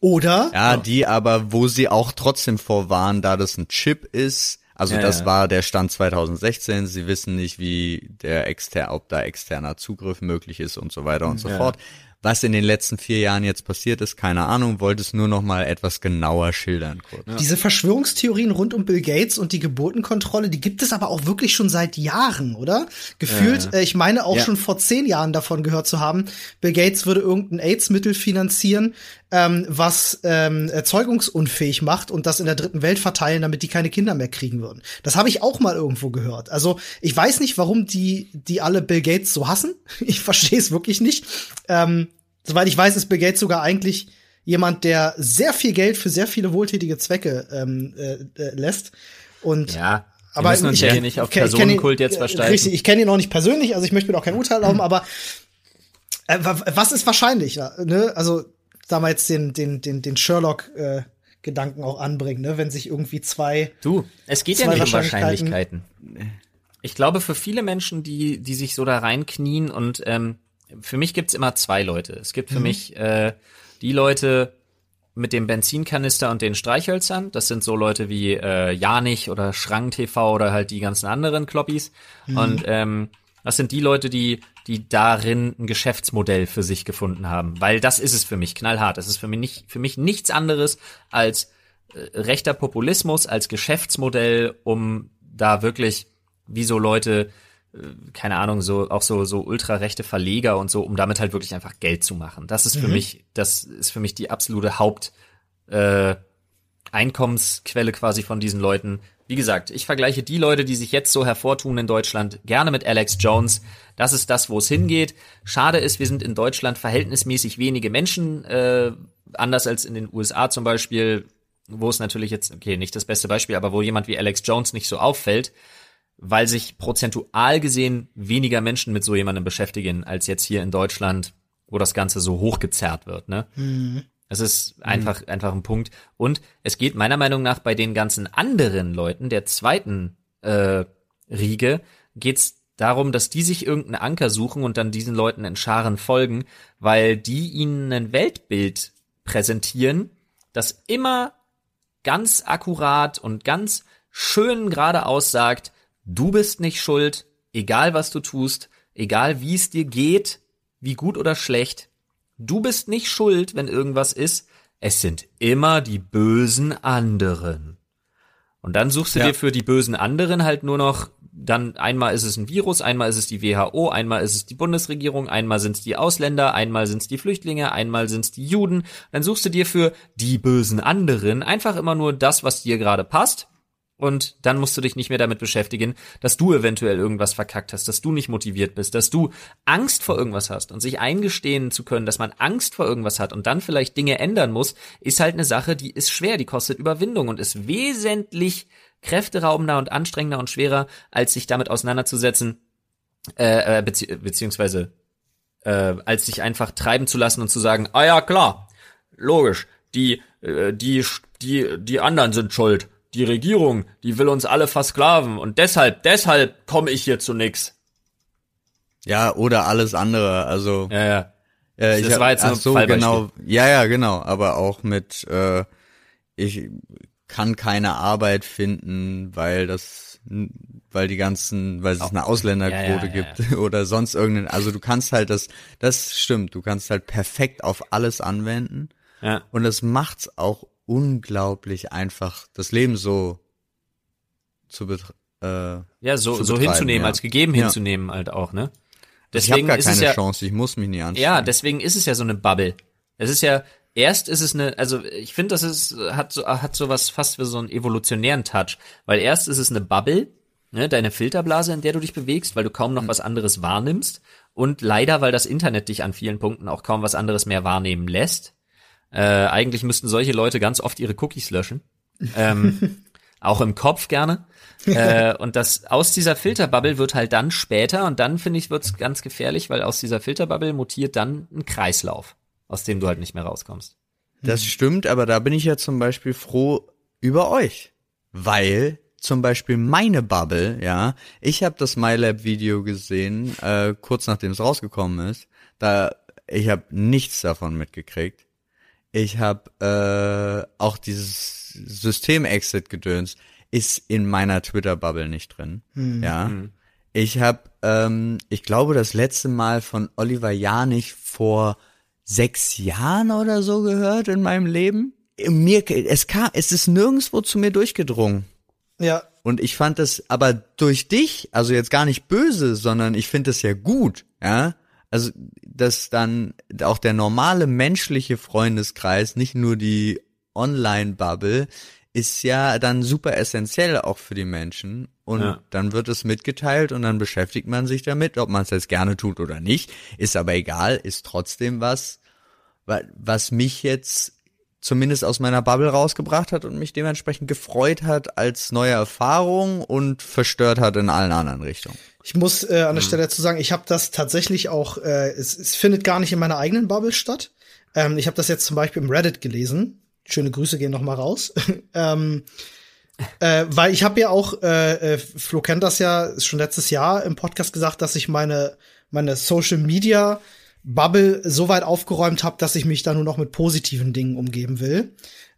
[0.00, 4.60] Oder Ja, die aber, wo sie auch trotzdem vorwarnen, da das ein Chip ist.
[4.74, 5.26] Also Ja, das ja.
[5.26, 6.86] war der Stand 2016.
[6.86, 11.28] Sie wissen nicht, wie der exter, ob da externer Zugriff möglich ist und so weiter
[11.28, 11.56] und so Ja.
[11.56, 11.76] fort.
[12.24, 15.42] Was in den letzten vier Jahren jetzt passiert ist, keine Ahnung, wollte es nur noch
[15.42, 17.24] mal etwas genauer schildern kurz.
[17.38, 21.54] Diese Verschwörungstheorien rund um Bill Gates und die Geburtenkontrolle, die gibt es aber auch wirklich
[21.54, 22.86] schon seit Jahren, oder?
[23.18, 24.42] Gefühlt, äh, ich meine auch Ja.
[24.42, 26.24] schon vor zehn Jahren davon gehört zu haben,
[26.62, 28.94] Bill Gates würde irgendein AIDS-Mittel finanzieren,
[29.36, 33.90] ähm, was ähm, erzeugungsunfähig macht und das in der dritten Welt verteilen, damit die keine
[33.90, 34.80] Kinder mehr kriegen würden.
[35.02, 36.50] Das habe ich auch mal irgendwo gehört.
[36.50, 39.74] Also ich weiß nicht, warum die, die alle Bill Gates so hassen.
[40.00, 41.24] Ich verstehe es wirklich nicht.
[41.68, 42.08] Ähm,
[42.44, 44.06] soweit ich weiß, ist Bill Gates sogar eigentlich
[44.44, 48.92] jemand, der sehr viel Geld für sehr viele wohltätige Zwecke ähm, äh, äh, lässt.
[49.42, 50.04] Und Ja,
[50.34, 52.52] wir aber müssen uns ich, hier nicht auf Personenkult jetzt äh, versteifen.
[52.52, 54.80] Richtig, ich kenne ihn auch nicht persönlich, also ich möchte mir auch kein Urteil erlauben,
[54.80, 55.04] aber
[56.28, 57.56] äh, wa- was ist wahrscheinlich?
[57.56, 58.12] Ne?
[58.14, 58.44] Also,
[58.86, 62.58] da mal jetzt den, den, den, den Sherlock-Gedanken auch anbringen, ne?
[62.58, 65.82] wenn sich irgendwie zwei Du, es geht ja nicht um Wahrscheinlichkeiten.
[66.82, 70.36] Ich glaube, für viele Menschen, die, die sich so da reinknien und ähm,
[70.80, 72.14] für mich gibt's immer zwei Leute.
[72.14, 73.32] Es gibt für mich äh,
[73.80, 74.52] die Leute
[75.14, 77.30] mit dem Benzinkanister und den Streichhölzern.
[77.30, 81.46] Das sind so Leute wie äh, Janich oder Schrank TV oder halt die ganzen anderen
[81.46, 81.92] Kloppis.
[82.26, 83.10] Und ähm,
[83.44, 87.60] das sind die Leute, die, die darin ein Geschäftsmodell für sich gefunden haben.
[87.60, 88.96] Weil das ist es für mich, knallhart.
[88.96, 90.78] Das ist für mich nicht, für mich nichts anderes
[91.10, 91.52] als
[91.94, 96.06] äh, rechter Populismus als Geschäftsmodell, um da wirklich
[96.46, 97.30] wie so Leute,
[97.74, 97.78] äh,
[98.14, 101.74] keine Ahnung, so auch so so ultrarechte Verleger und so, um damit halt wirklich einfach
[101.80, 102.46] Geld zu machen.
[102.46, 105.12] Das ist für mich, das ist für mich die absolute Haupt
[105.66, 106.16] äh,
[106.92, 109.00] Einkommensquelle quasi von diesen Leuten.
[109.26, 112.86] Wie gesagt, ich vergleiche die Leute, die sich jetzt so hervortun in Deutschland, gerne mit
[112.86, 113.62] Alex Jones.
[113.96, 115.14] Das ist das, wo es hingeht.
[115.44, 118.92] Schade ist, wir sind in Deutschland verhältnismäßig wenige Menschen, äh,
[119.32, 121.26] anders als in den USA zum Beispiel,
[121.68, 124.74] wo es natürlich jetzt, okay, nicht das beste Beispiel, aber wo jemand wie Alex Jones
[124.74, 125.52] nicht so auffällt,
[126.18, 131.32] weil sich prozentual gesehen weniger Menschen mit so jemandem beschäftigen, als jetzt hier in Deutschland,
[131.66, 133.46] wo das Ganze so hochgezerrt wird, ne?
[134.40, 135.90] Es ist einfach, einfach ein Punkt.
[136.16, 140.84] Und es geht meiner Meinung nach bei den ganzen anderen Leuten der zweiten äh,
[141.30, 141.80] Riege
[142.16, 146.44] geht's darum, dass die sich irgendeinen Anker suchen und dann diesen Leuten in Scharen folgen,
[146.78, 148.92] weil die ihnen ein Weltbild
[149.24, 150.10] präsentieren,
[150.52, 151.32] das immer
[152.02, 155.72] ganz akkurat und ganz schön gerade aussagt,
[156.04, 160.40] du bist nicht schuld, egal was du tust, egal wie es dir geht,
[160.80, 161.88] wie gut oder schlecht,
[162.38, 164.48] du bist nicht schuld, wenn irgendwas ist,
[164.80, 167.78] es sind immer die bösen anderen.
[168.60, 169.26] Und dann suchst du Ja.
[169.26, 173.10] dir für die bösen anderen halt nur noch, dann einmal ist es ein Virus, einmal
[173.10, 176.86] ist es die WHO, einmal ist es die Bundesregierung, einmal sind es die Ausländer, einmal
[176.86, 178.84] sind es die Flüchtlinge, einmal sind es die Juden.
[179.12, 183.04] Dann suchst du dir für die bösen anderen einfach immer nur das, was dir gerade
[183.04, 183.48] passt.
[183.96, 187.86] Und dann musst du dich nicht mehr damit beschäftigen, dass du eventuell irgendwas verkackt hast,
[187.86, 189.30] dass du nicht motiviert bist, dass du
[189.64, 190.72] Angst vor irgendwas hast.
[190.72, 194.18] Und sich eingestehen zu können, dass man Angst vor irgendwas hat und dann vielleicht Dinge
[194.18, 198.66] ändern muss, ist halt eine Sache, die ist schwer, die kostet Überwindung und ist wesentlich
[199.00, 202.60] kräfteraubender und anstrengender und schwerer, als sich damit auseinanderzusetzen,
[203.38, 204.92] äh, äh, bezieh beziehungsweise
[205.64, 208.68] äh, als sich einfach treiben zu lassen und zu sagen, ah ja klar,
[209.16, 211.04] logisch, die äh, die
[211.42, 216.66] die die anderen sind schuld, die Regierung, die will uns alle versklaven und deshalb deshalb
[216.66, 217.74] komme ich hier zu nix.
[219.06, 220.46] Ja, oder alles andere.
[220.46, 221.32] Also Ja, ja.
[221.76, 223.30] äh, das hab- war jetzt ein so, genau.
[223.44, 224.22] Ja, ja, genau.
[224.22, 225.64] Aber auch mit äh,
[226.36, 226.68] ich
[227.28, 230.20] kann keine Arbeit finden, weil das
[230.90, 234.48] weil die ganzen, weil es eine Ausländerquote Ja, ja, ja, gibt oder sonst irgendeinen.
[234.48, 235.48] Also du kannst halt das,
[235.80, 238.88] das stimmt, du kannst halt perfekt auf alles anwenden
[239.20, 239.42] Ja.
[239.50, 243.38] und das macht's auch unglaublich einfach, das Leben so
[244.68, 245.18] zu betreiben.
[245.42, 247.08] Äh, Ja, so, zu so hinzunehmen, ja.
[247.08, 247.62] als gegeben Ja.
[247.64, 248.70] hinzunehmen halt auch, ne?
[249.32, 251.22] ich habe gar keine ja, Chance, ich muss mich nie anstrengen.
[251.22, 252.74] Ja, deswegen ist es ja so eine Bubble.
[253.18, 253.64] Es ist ja,
[253.94, 257.44] erst ist es eine, also ich finde, das ist, hat so, hat sowas fast wie
[257.44, 258.78] so einen evolutionären Touch.
[259.06, 260.28] Weil erst ist es eine Bubble,
[260.70, 264.20] ne, deine Filterblase, in der du dich bewegst, weil du kaum noch was anderes wahrnimmst.
[264.52, 268.06] Und leider, weil das Internet dich an vielen Punkten auch kaum was anderes mehr wahrnehmen
[268.06, 268.54] lässt.
[269.14, 271.82] Äh, eigentlich müssten solche Leute ganz oft ihre Cookies löschen.
[272.36, 273.02] Ähm,
[273.40, 274.46] auch im Kopf gerne.
[274.86, 278.96] äh, und das aus dieser Filterbubble wird halt dann später und dann finde ich wird's
[278.96, 282.36] ganz gefährlich, weil aus dieser Filterbubble mutiert dann ein Kreislauf,
[282.66, 283.96] aus dem du halt nicht mehr rauskommst.
[284.42, 286.90] Das stimmt, aber da bin ich ja zum Beispiel froh
[287.20, 287.92] über euch.
[288.32, 294.60] Weil zum Beispiel meine Bubble, ja, ich habe das MyLab-Video gesehen, äh, kurz nachdem es
[294.60, 295.46] rausgekommen ist.
[295.78, 296.10] Da
[296.46, 298.43] ich habe nichts davon mitgekriegt.
[299.16, 303.36] Ich habe äh, auch dieses System-Exit-Gedöns
[303.70, 305.82] ist in meiner Twitter-Bubble nicht drin.
[306.20, 306.50] Ja.
[307.12, 311.76] Ich habe, ähm, ich glaube, das letzte Mal von Oliver Janich vor
[312.24, 315.12] sechs Jahren oder so gehört in meinem Leben.
[315.46, 318.46] Mir, es kam, es ist nirgendwo zu mir durchgedrungen.
[318.98, 323.28] Ja, Und ich fand das aber durch dich, also jetzt gar nicht böse, sondern ich
[323.28, 324.74] finde das ja gut, ja.
[325.10, 325.30] Also,
[325.74, 330.20] dass dann auch der normale menschliche Freundeskreis, nicht nur die
[330.54, 331.66] Online-Bubble,
[332.12, 335.08] ist ja dann super essentiell auch für die Menschen.
[335.24, 335.60] Und Ja.
[335.70, 339.16] dann wird es mitgeteilt und dann beschäftigt man sich damit, ob man es jetzt gerne
[339.16, 339.90] tut oder nicht.
[340.16, 342.20] Ist aber egal, ist trotzdem was,
[342.86, 344.33] wa- was mich jetzt
[344.84, 350.20] zumindest aus meiner Bubble rausgebracht hat und mich dementsprechend gefreut hat als neue Erfahrung und
[350.20, 351.96] verstört hat in allen anderen Richtungen.
[352.22, 355.58] Ich muss äh, an der Stelle dazu sagen, ich habe das tatsächlich auch, äh, es,
[355.58, 357.50] es findet gar nicht in meiner eigenen Bubble statt.
[357.94, 360.02] Ähm, ich habe das jetzt zum Beispiel im Reddit gelesen.
[360.26, 361.54] Schöne Grüße gehen noch mal raus.
[361.94, 362.44] ähm,
[363.40, 367.22] äh, weil ich habe ja auch, äh, äh, Flo kennt das ja, schon letztes Jahr
[367.22, 368.76] im Podcast gesagt, dass ich meine,
[369.10, 370.42] meine Social Media
[370.84, 374.80] Bubble so weit aufgeräumt habe, dass ich mich da nur noch mit positiven Dingen umgeben
[374.80, 375.14] will.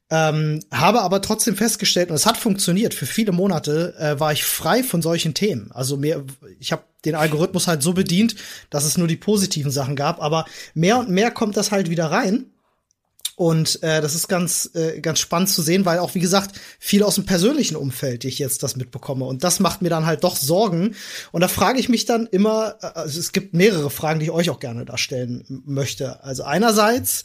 [0.08, 4.44] Ähm, habe aber trotzdem festgestellt, und es hat funktioniert, für viele Monate äh, war ich
[4.44, 5.72] frei von solchen Themen.
[5.72, 6.24] Also mir,
[6.60, 8.36] ich habe den Algorithmus halt so bedient,
[8.70, 12.06] dass es nur die positiven Sachen gab, aber mehr und mehr kommt das halt wieder
[12.06, 12.46] rein.
[13.36, 17.02] Und äh, das ist ganz, äh, ganz spannend zu sehen, weil auch, wie gesagt, viel
[17.02, 19.26] aus dem persönlichen Umfeld ich jetzt das mitbekomme.
[19.26, 20.94] Und das macht mir dann halt doch Sorgen.
[21.32, 24.32] Und da frage ich mich dann immer, äh, also es gibt mehrere Fragen, die ich
[24.32, 26.24] euch auch gerne da stellen m- möchte.
[26.24, 27.24] Also einerseits,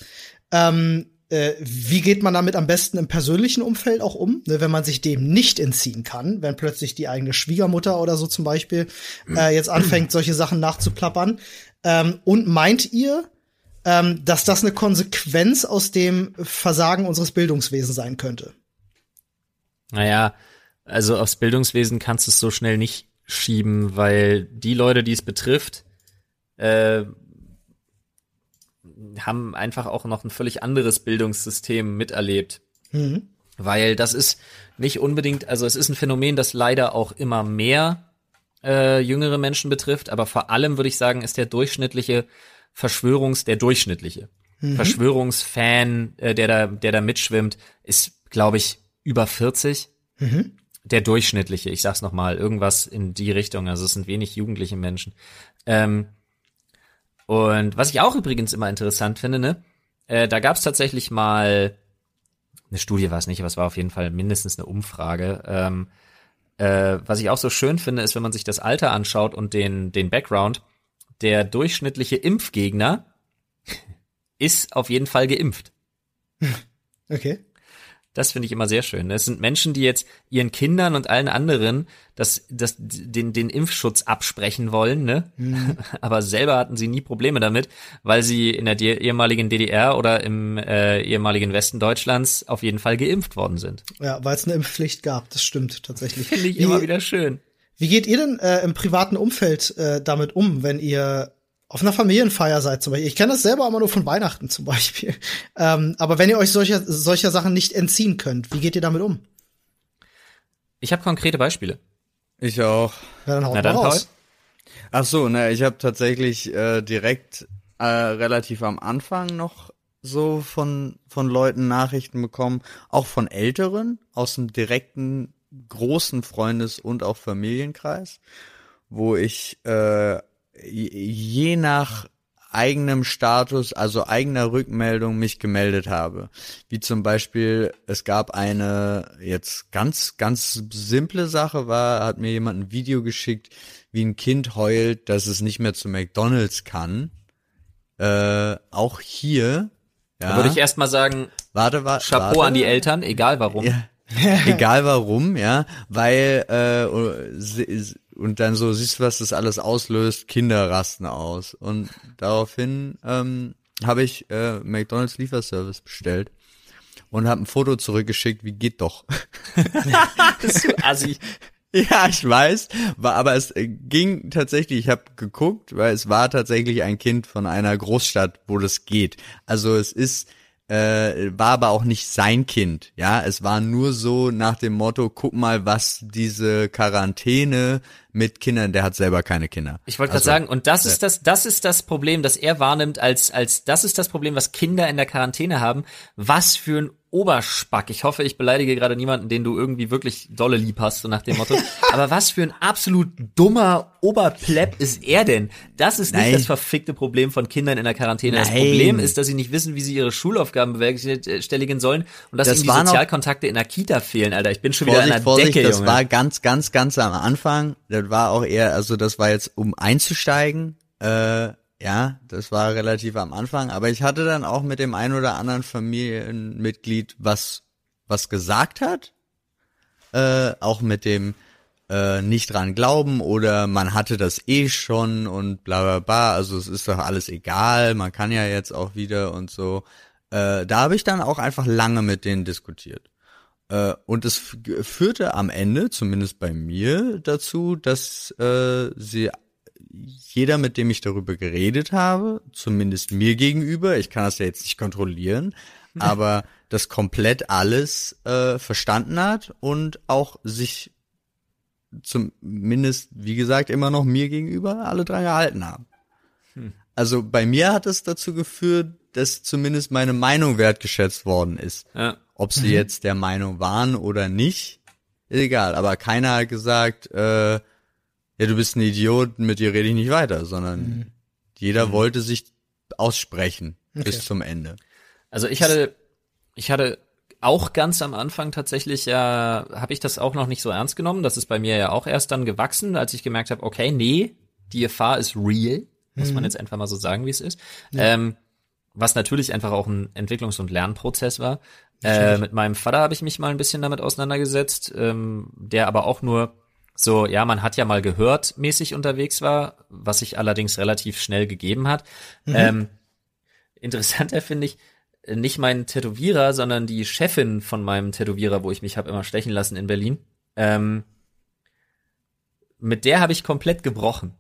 [0.52, 4.70] ähm, äh, wie geht man damit am besten im persönlichen Umfeld auch um, ne, wenn
[4.70, 8.88] man sich dem nicht entziehen kann, wenn plötzlich die eigene Schwiegermutter oder so zum Beispiel
[9.34, 11.40] äh, jetzt anfängt, solche Sachen nachzuplappern.
[11.86, 13.31] Ähm, und meint ihr,
[13.86, 18.54] ähm, dass das eine Konsequenz aus dem Versagen unseres Bildungswesens sein könnte?
[19.92, 20.34] Naja,
[20.86, 25.22] also aufs Bildungswesen kannst du es so schnell nicht schieben, weil die Leute, die es
[25.22, 25.84] betrifft,
[26.58, 27.04] äh,
[29.20, 32.62] haben einfach auch noch ein völlig anderes Bildungssystem miterlebt.
[32.92, 33.30] Mhm.
[33.58, 34.40] Weil das ist
[34.78, 38.12] nicht unbedingt, also es ist ein Phänomen, das leider auch immer mehr
[38.64, 42.26] äh, jüngere Menschen betrifft, aber vor allem würde ich sagen, ist der durchschnittliche
[42.74, 44.30] Verschwörungs, der durchschnittliche
[44.62, 49.90] Verschwörungsfan, äh, der da, der da mitschwimmt, ist, glaube ich, über 40.
[50.84, 55.14] Der durchschnittliche, ich sag's nochmal, irgendwas in die Richtung, also es sind wenig jugendliche Menschen.
[55.66, 56.08] Ähm,
[57.26, 59.64] und was ich auch übrigens immer interessant finde, ne,
[60.08, 61.76] äh, da gab's tatsächlich mal
[62.70, 65.44] eine Studie war es nicht, aber es war auf jeden Fall mindestens eine Umfrage.
[65.46, 65.88] Ähm,
[66.58, 69.54] äh, was ich auch so schön finde, ist, wenn man sich das Alter anschaut und
[69.54, 70.62] den, den Background,
[71.22, 73.06] der durchschnittliche Impfgegner
[74.38, 75.72] ist auf jeden Fall geimpft.
[77.14, 77.40] Okay.
[78.14, 79.10] Das finde ich immer sehr schön.
[79.10, 84.02] Es sind Menschen, die jetzt ihren Kindern und allen anderen das, das, den, den Impfschutz
[84.02, 85.32] absprechen wollen, ne?
[86.02, 87.70] Aber selber hatten sie nie Probleme damit,
[88.04, 92.98] weil sie in der ehemaligen DDR oder im äh, ehemaligen Westen Deutschlands auf jeden Fall
[92.98, 93.84] geimpft worden sind.
[94.00, 96.28] Ja, weil es eine Impfpflicht gab, das stimmt tatsächlich.
[96.28, 97.40] Finde ich immer wieder schön.
[97.82, 101.34] Wie geht ihr denn äh, im privaten Umfeld äh, damit um, wenn ihr
[101.68, 103.08] auf einer Familienfeier seid zum Beispiel?
[103.08, 105.16] Ich kenne das selber immer nur von Weihnachten zum Beispiel.
[105.58, 109.02] Ähm, aber wenn ihr euch solcher, solcher Sachen nicht entziehen könnt, wie geht ihr damit
[109.02, 109.20] um?
[110.80, 111.80] Ich habe konkrete Beispiele.
[112.40, 112.94] Ich auch.
[113.26, 114.08] Ja, dann haut Na mal dann, raus.
[114.92, 117.48] Ach so, na, ich habe tatsächlich äh, direkt
[117.80, 119.72] äh, relativ am Anfang noch
[120.04, 125.34] so von von Leuten Nachrichten bekommen, auch von Älteren aus dem direkten
[125.70, 128.20] großen Freundes- und auch Familienkreis,
[128.90, 130.20] wo ich äh,
[130.64, 132.08] je nach
[132.52, 136.30] eigenem Status, also eigener Rückmeldung mich gemeldet habe.
[136.68, 142.60] Wie zum Beispiel, es gab eine jetzt ganz, ganz simple Sache war, hat mir jemand
[142.60, 143.50] ein Video geschickt,
[143.92, 147.12] wie ein Kind heult, dass es nicht mehr zu McDonalds kann.
[147.98, 149.70] Äh, auch hier.
[150.22, 152.48] Ja, Da würde ich erstmal sagen, warte, warte, Chapeau warte.
[152.48, 153.66] an die Eltern, egal warum.
[153.66, 153.86] Ja.
[154.46, 156.86] Egal warum, ja, weil äh,
[158.16, 163.56] und dann so siehst du, was das alles auslöst, Kinder rasten aus und daraufhin ähm,
[163.84, 166.32] habe ich äh, McDonald's Lieferservice bestellt
[167.10, 169.06] und habe ein Foto zurückgeschickt, wie geht doch.
[170.42, 171.18] Bist du assi.
[171.74, 176.30] Ja, ich weiß, war, aber es äh, ging tatsächlich, ich habe geguckt, weil es war
[176.30, 179.16] tatsächlich ein Kind von einer Großstadt, wo das geht.
[179.46, 180.28] Also es ist,
[180.72, 185.10] äh, war aber auch nicht sein Kind, ja, es war nur so nach dem Motto,
[185.10, 187.82] guck mal, was diese Quarantäne
[188.14, 189.80] mit Kindern, der hat selber keine Kinder.
[189.86, 192.60] Ich wollte Also, gerade sagen, und das ist das, das ist das Problem, das er
[192.60, 195.84] wahrnimmt als, als, das ist das Problem, was Kinder in der Quarantäne haben.
[196.16, 197.90] Was für ein Oberspack.
[197.90, 201.22] Ich hoffe, ich beleidige gerade niemanden, den du irgendwie wirklich dolle lieb hast, so nach
[201.22, 201.58] dem Motto.
[201.92, 205.50] Aber was für ein absolut dummer Oberplepp ist er denn?
[205.76, 206.32] Das ist nicht Nein.
[206.34, 208.38] das verfickte Problem von Kindern in der Quarantäne.
[208.38, 208.60] Das Nein.
[208.60, 212.64] Problem ist, dass sie nicht wissen, wie sie ihre Schulaufgaben bewerkstelligen sollen und dass Das
[212.64, 214.52] ihnen die Sozialkontakte in der Kita fehlen, Alter.
[214.52, 215.92] Ich bin schon wieder Vorsicht, an der Vorsicht, Decke, das Junge.
[215.92, 217.76] war ganz, ganz, ganz am Anfang.
[218.02, 220.78] Das war auch eher, also das war jetzt, um einzusteigen.
[221.00, 221.50] Äh,
[221.82, 223.72] ja, das war relativ am Anfang.
[223.72, 227.64] Aber ich hatte dann auch mit dem ein oder anderen Familienmitglied was,
[228.08, 229.14] was gesagt hat.
[230.14, 231.34] Äh, auch mit dem
[231.90, 236.34] äh, nicht dran glauben oder man hatte das eh schon und bla bla bla.
[236.34, 239.84] Also es ist doch alles egal, man kann ja jetzt auch wieder und so.
[240.30, 243.11] Äh, da habe ich dann auch einfach lange mit denen diskutiert.
[243.72, 244.38] Äh, und es
[244.82, 249.32] führte am Ende, zumindest bei mir, dazu, dass äh, sie
[250.34, 254.64] jeder, mit dem ich darüber geredet habe, zumindest mir gegenüber, ich kann das ja jetzt
[254.64, 255.56] nicht kontrollieren,
[256.00, 260.92] aber das komplett alles äh, verstanden hat und auch sich
[262.04, 265.88] zumindest, wie gesagt, immer noch mir gegenüber alle dran gehalten haben.
[266.96, 271.88] Also bei mir hat es dazu geführt, dass zumindest meine Meinung wertgeschätzt worden ist.
[271.94, 272.18] Ja.
[272.42, 274.80] Ob sie jetzt der Meinung waren oder nicht,
[275.30, 275.76] egal.
[275.76, 277.60] Aber keiner hat gesagt, äh, ja,
[278.38, 281.12] du bist ein Idiot, mit dir rede ich nicht weiter, sondern
[281.60, 282.46] jeder wollte sich
[282.98, 284.76] aussprechen bis zum Ende.
[285.30, 285.96] Also ich hatte,
[286.56, 286.98] ich hatte
[287.42, 291.22] auch ganz am Anfang tatsächlich ja, habe ich das auch noch nicht so ernst genommen.
[291.22, 294.34] Das ist bei mir ja auch erst dann gewachsen, als ich gemerkt habe, okay, nee,
[294.74, 295.84] die Gefahr ist real,
[296.16, 297.60] muss man jetzt einfach mal so sagen, wie es ist.
[297.94, 298.36] Ähm,
[298.94, 301.60] was natürlich einfach auch ein Entwicklungs- und Lernprozess war.
[302.04, 306.06] Äh, mit meinem Vater habe ich mich mal ein bisschen damit auseinandergesetzt, ähm, der aber
[306.06, 306.56] auch nur
[306.96, 311.48] so, ja, man hat ja mal gehört, mäßig unterwegs war, was sich allerdings relativ schnell
[311.48, 312.04] gegeben hat.
[312.48, 312.90] Ähm,
[313.76, 314.78] interessanter finde ich,
[315.24, 319.24] äh, nicht mein Tätowierer, sondern die Chefin von meinem Tätowierer, wo ich mich habe immer
[319.24, 320.20] stechen lassen in Berlin.
[320.56, 321.04] Ähm,
[322.80, 324.34] mit der habe ich komplett gebrochen.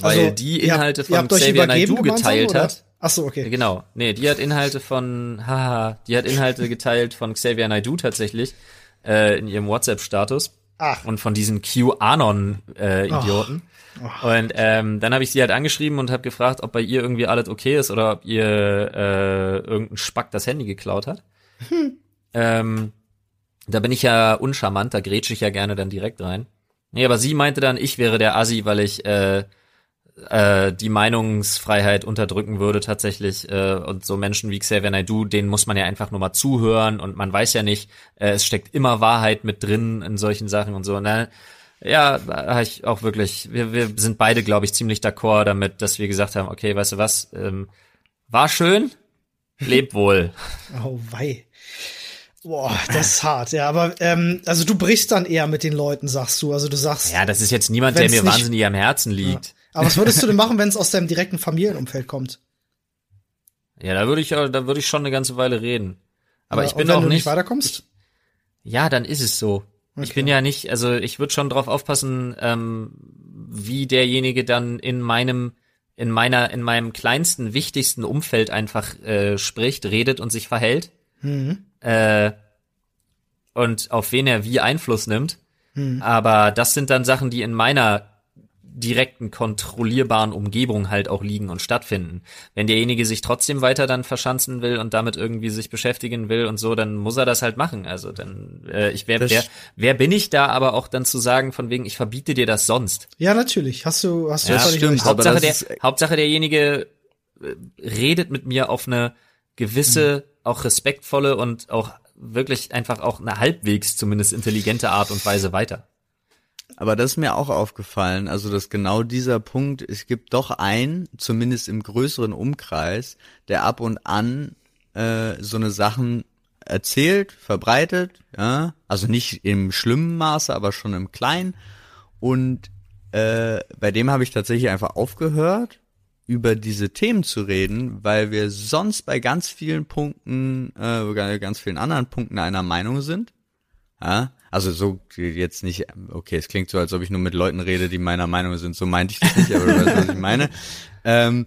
[0.00, 2.62] Weil Also, die Inhalte ihr von Xavier Naidoo geteilt oder?
[2.62, 2.84] hat.
[2.98, 3.50] Ach so, okay.
[3.50, 3.84] Genau.
[3.94, 8.54] Nee, die hat Inhalte von, haha, die hat Inhalte geteilt von Xavier Naidoo tatsächlich,
[9.04, 10.56] äh, in ihrem WhatsApp-Status.
[10.78, 11.04] Ach.
[11.04, 13.62] Und von diesen QAnon-Idioten.
[14.22, 17.26] Und ähm, dann habe ich sie halt angeschrieben und habe gefragt, ob bei ihr irgendwie
[17.26, 21.22] alles okay ist oder ob ihr äh, irgendein Spack das Handy geklaut hat.
[22.34, 22.92] Ähm,
[23.68, 26.46] da bin ich ja uncharmant, da grätsche ich ja gerne dann direkt rein.
[26.90, 29.44] Nee, aber sie meinte dann, ich wäre der Assi, weil ich äh,
[30.28, 35.66] äh, die Meinungsfreiheit unterdrücken würde tatsächlich äh, und so Menschen wie Xavier Naidoo, denen muss
[35.66, 39.00] man ja einfach nur mal zuhören und man weiß ja nicht, äh, es steckt immer
[39.00, 41.00] Wahrheit mit drin in solchen Sachen und so.
[41.00, 41.28] Na,
[41.80, 45.98] ja, habe ich auch wirklich, wir, wir sind beide, glaube ich, ziemlich d'accord damit, dass
[45.98, 47.68] wir gesagt haben, okay, weißt du was, ähm,
[48.28, 48.90] war schön,
[49.58, 50.32] leb wohl.
[50.84, 51.46] Oh, wei.
[52.44, 56.08] Boah, das ist hart, ja, aber ähm, also du brichst dann eher mit den Leuten,
[56.08, 56.52] sagst du.
[56.52, 59.54] Also du sagst, Ja, das ist jetzt niemand, der mir wahnsinnig am Herzen liegt.
[59.72, 62.40] Aber was würdest du denn machen, wenn es aus deinem direkten Familienumfeld kommt?
[63.80, 65.96] Ja, da würde ich, äh, da würde ich schon eine ganze Weile reden.
[66.48, 67.84] Aber Ja, ich und bin wenn auch du nicht, nicht weiterkommst?
[68.62, 69.64] ja, dann ist es so.
[69.96, 70.12] Ich Okay.
[70.20, 72.92] bin ja nicht, also ich würde schon drauf aufpassen, ähm,
[73.50, 75.52] wie derjenige dann in meinem,
[75.96, 80.90] in meiner, in meinem kleinsten, wichtigsten Umfeld einfach äh, spricht, redet und sich verhält.
[81.20, 81.66] Mhm.
[81.80, 82.32] Äh,
[83.54, 85.38] und auf wen er wie Einfluss nimmt.
[85.74, 86.00] Mhm.
[86.02, 88.11] Aber das sind dann Sachen, die in meiner
[88.74, 92.22] direkten, kontrollierbaren Umgebung halt auch liegen und stattfinden.
[92.54, 96.56] Wenn derjenige sich trotzdem weiter dann verschanzen will und damit irgendwie sich beschäftigen will und
[96.58, 97.86] so, dann muss er das halt machen.
[97.86, 99.44] Also dann, äh, ich wer, wer,
[99.76, 102.66] wer bin ich da aber auch dann zu sagen, von wegen, ich verbiete dir das
[102.66, 103.08] sonst.
[103.18, 103.84] Ja, natürlich.
[103.84, 106.88] Hast du, hast du Ja, stimmt, Hauptsache, der, ist- Hauptsache derjenige
[107.42, 109.14] äh, redet mit mir auf eine
[109.56, 115.52] gewisse, auch respektvolle und auch wirklich einfach auch eine halbwegs zumindest intelligente Art und Weise
[115.52, 115.88] weiter.
[116.76, 121.08] Aber das ist mir auch aufgefallen, also dass genau dieser Punkt, es gibt doch einen,
[121.16, 123.16] zumindest im größeren Umkreis,
[123.48, 124.56] der ab und an
[124.94, 126.24] äh, so eine Sachen
[126.64, 131.54] erzählt, verbreitet, ja, also nicht im schlimmen Maße, aber schon im kleinen.
[132.20, 132.70] Und
[133.12, 135.80] äh, bei dem habe ich tatsächlich einfach aufgehört,
[136.26, 141.78] über diese Themen zu reden, weil wir sonst bei ganz vielen Punkten, äh, ganz vielen
[141.78, 143.32] anderen Punkten einer Meinung sind.
[144.00, 147.58] Ja, also so jetzt nicht, okay, es klingt so, als ob ich nur mit Leuten
[147.58, 150.20] rede, die meiner Meinung sind, so meinte ich das nicht, aber du weißt, was ich
[150.20, 150.50] meine.
[151.04, 151.46] Ähm,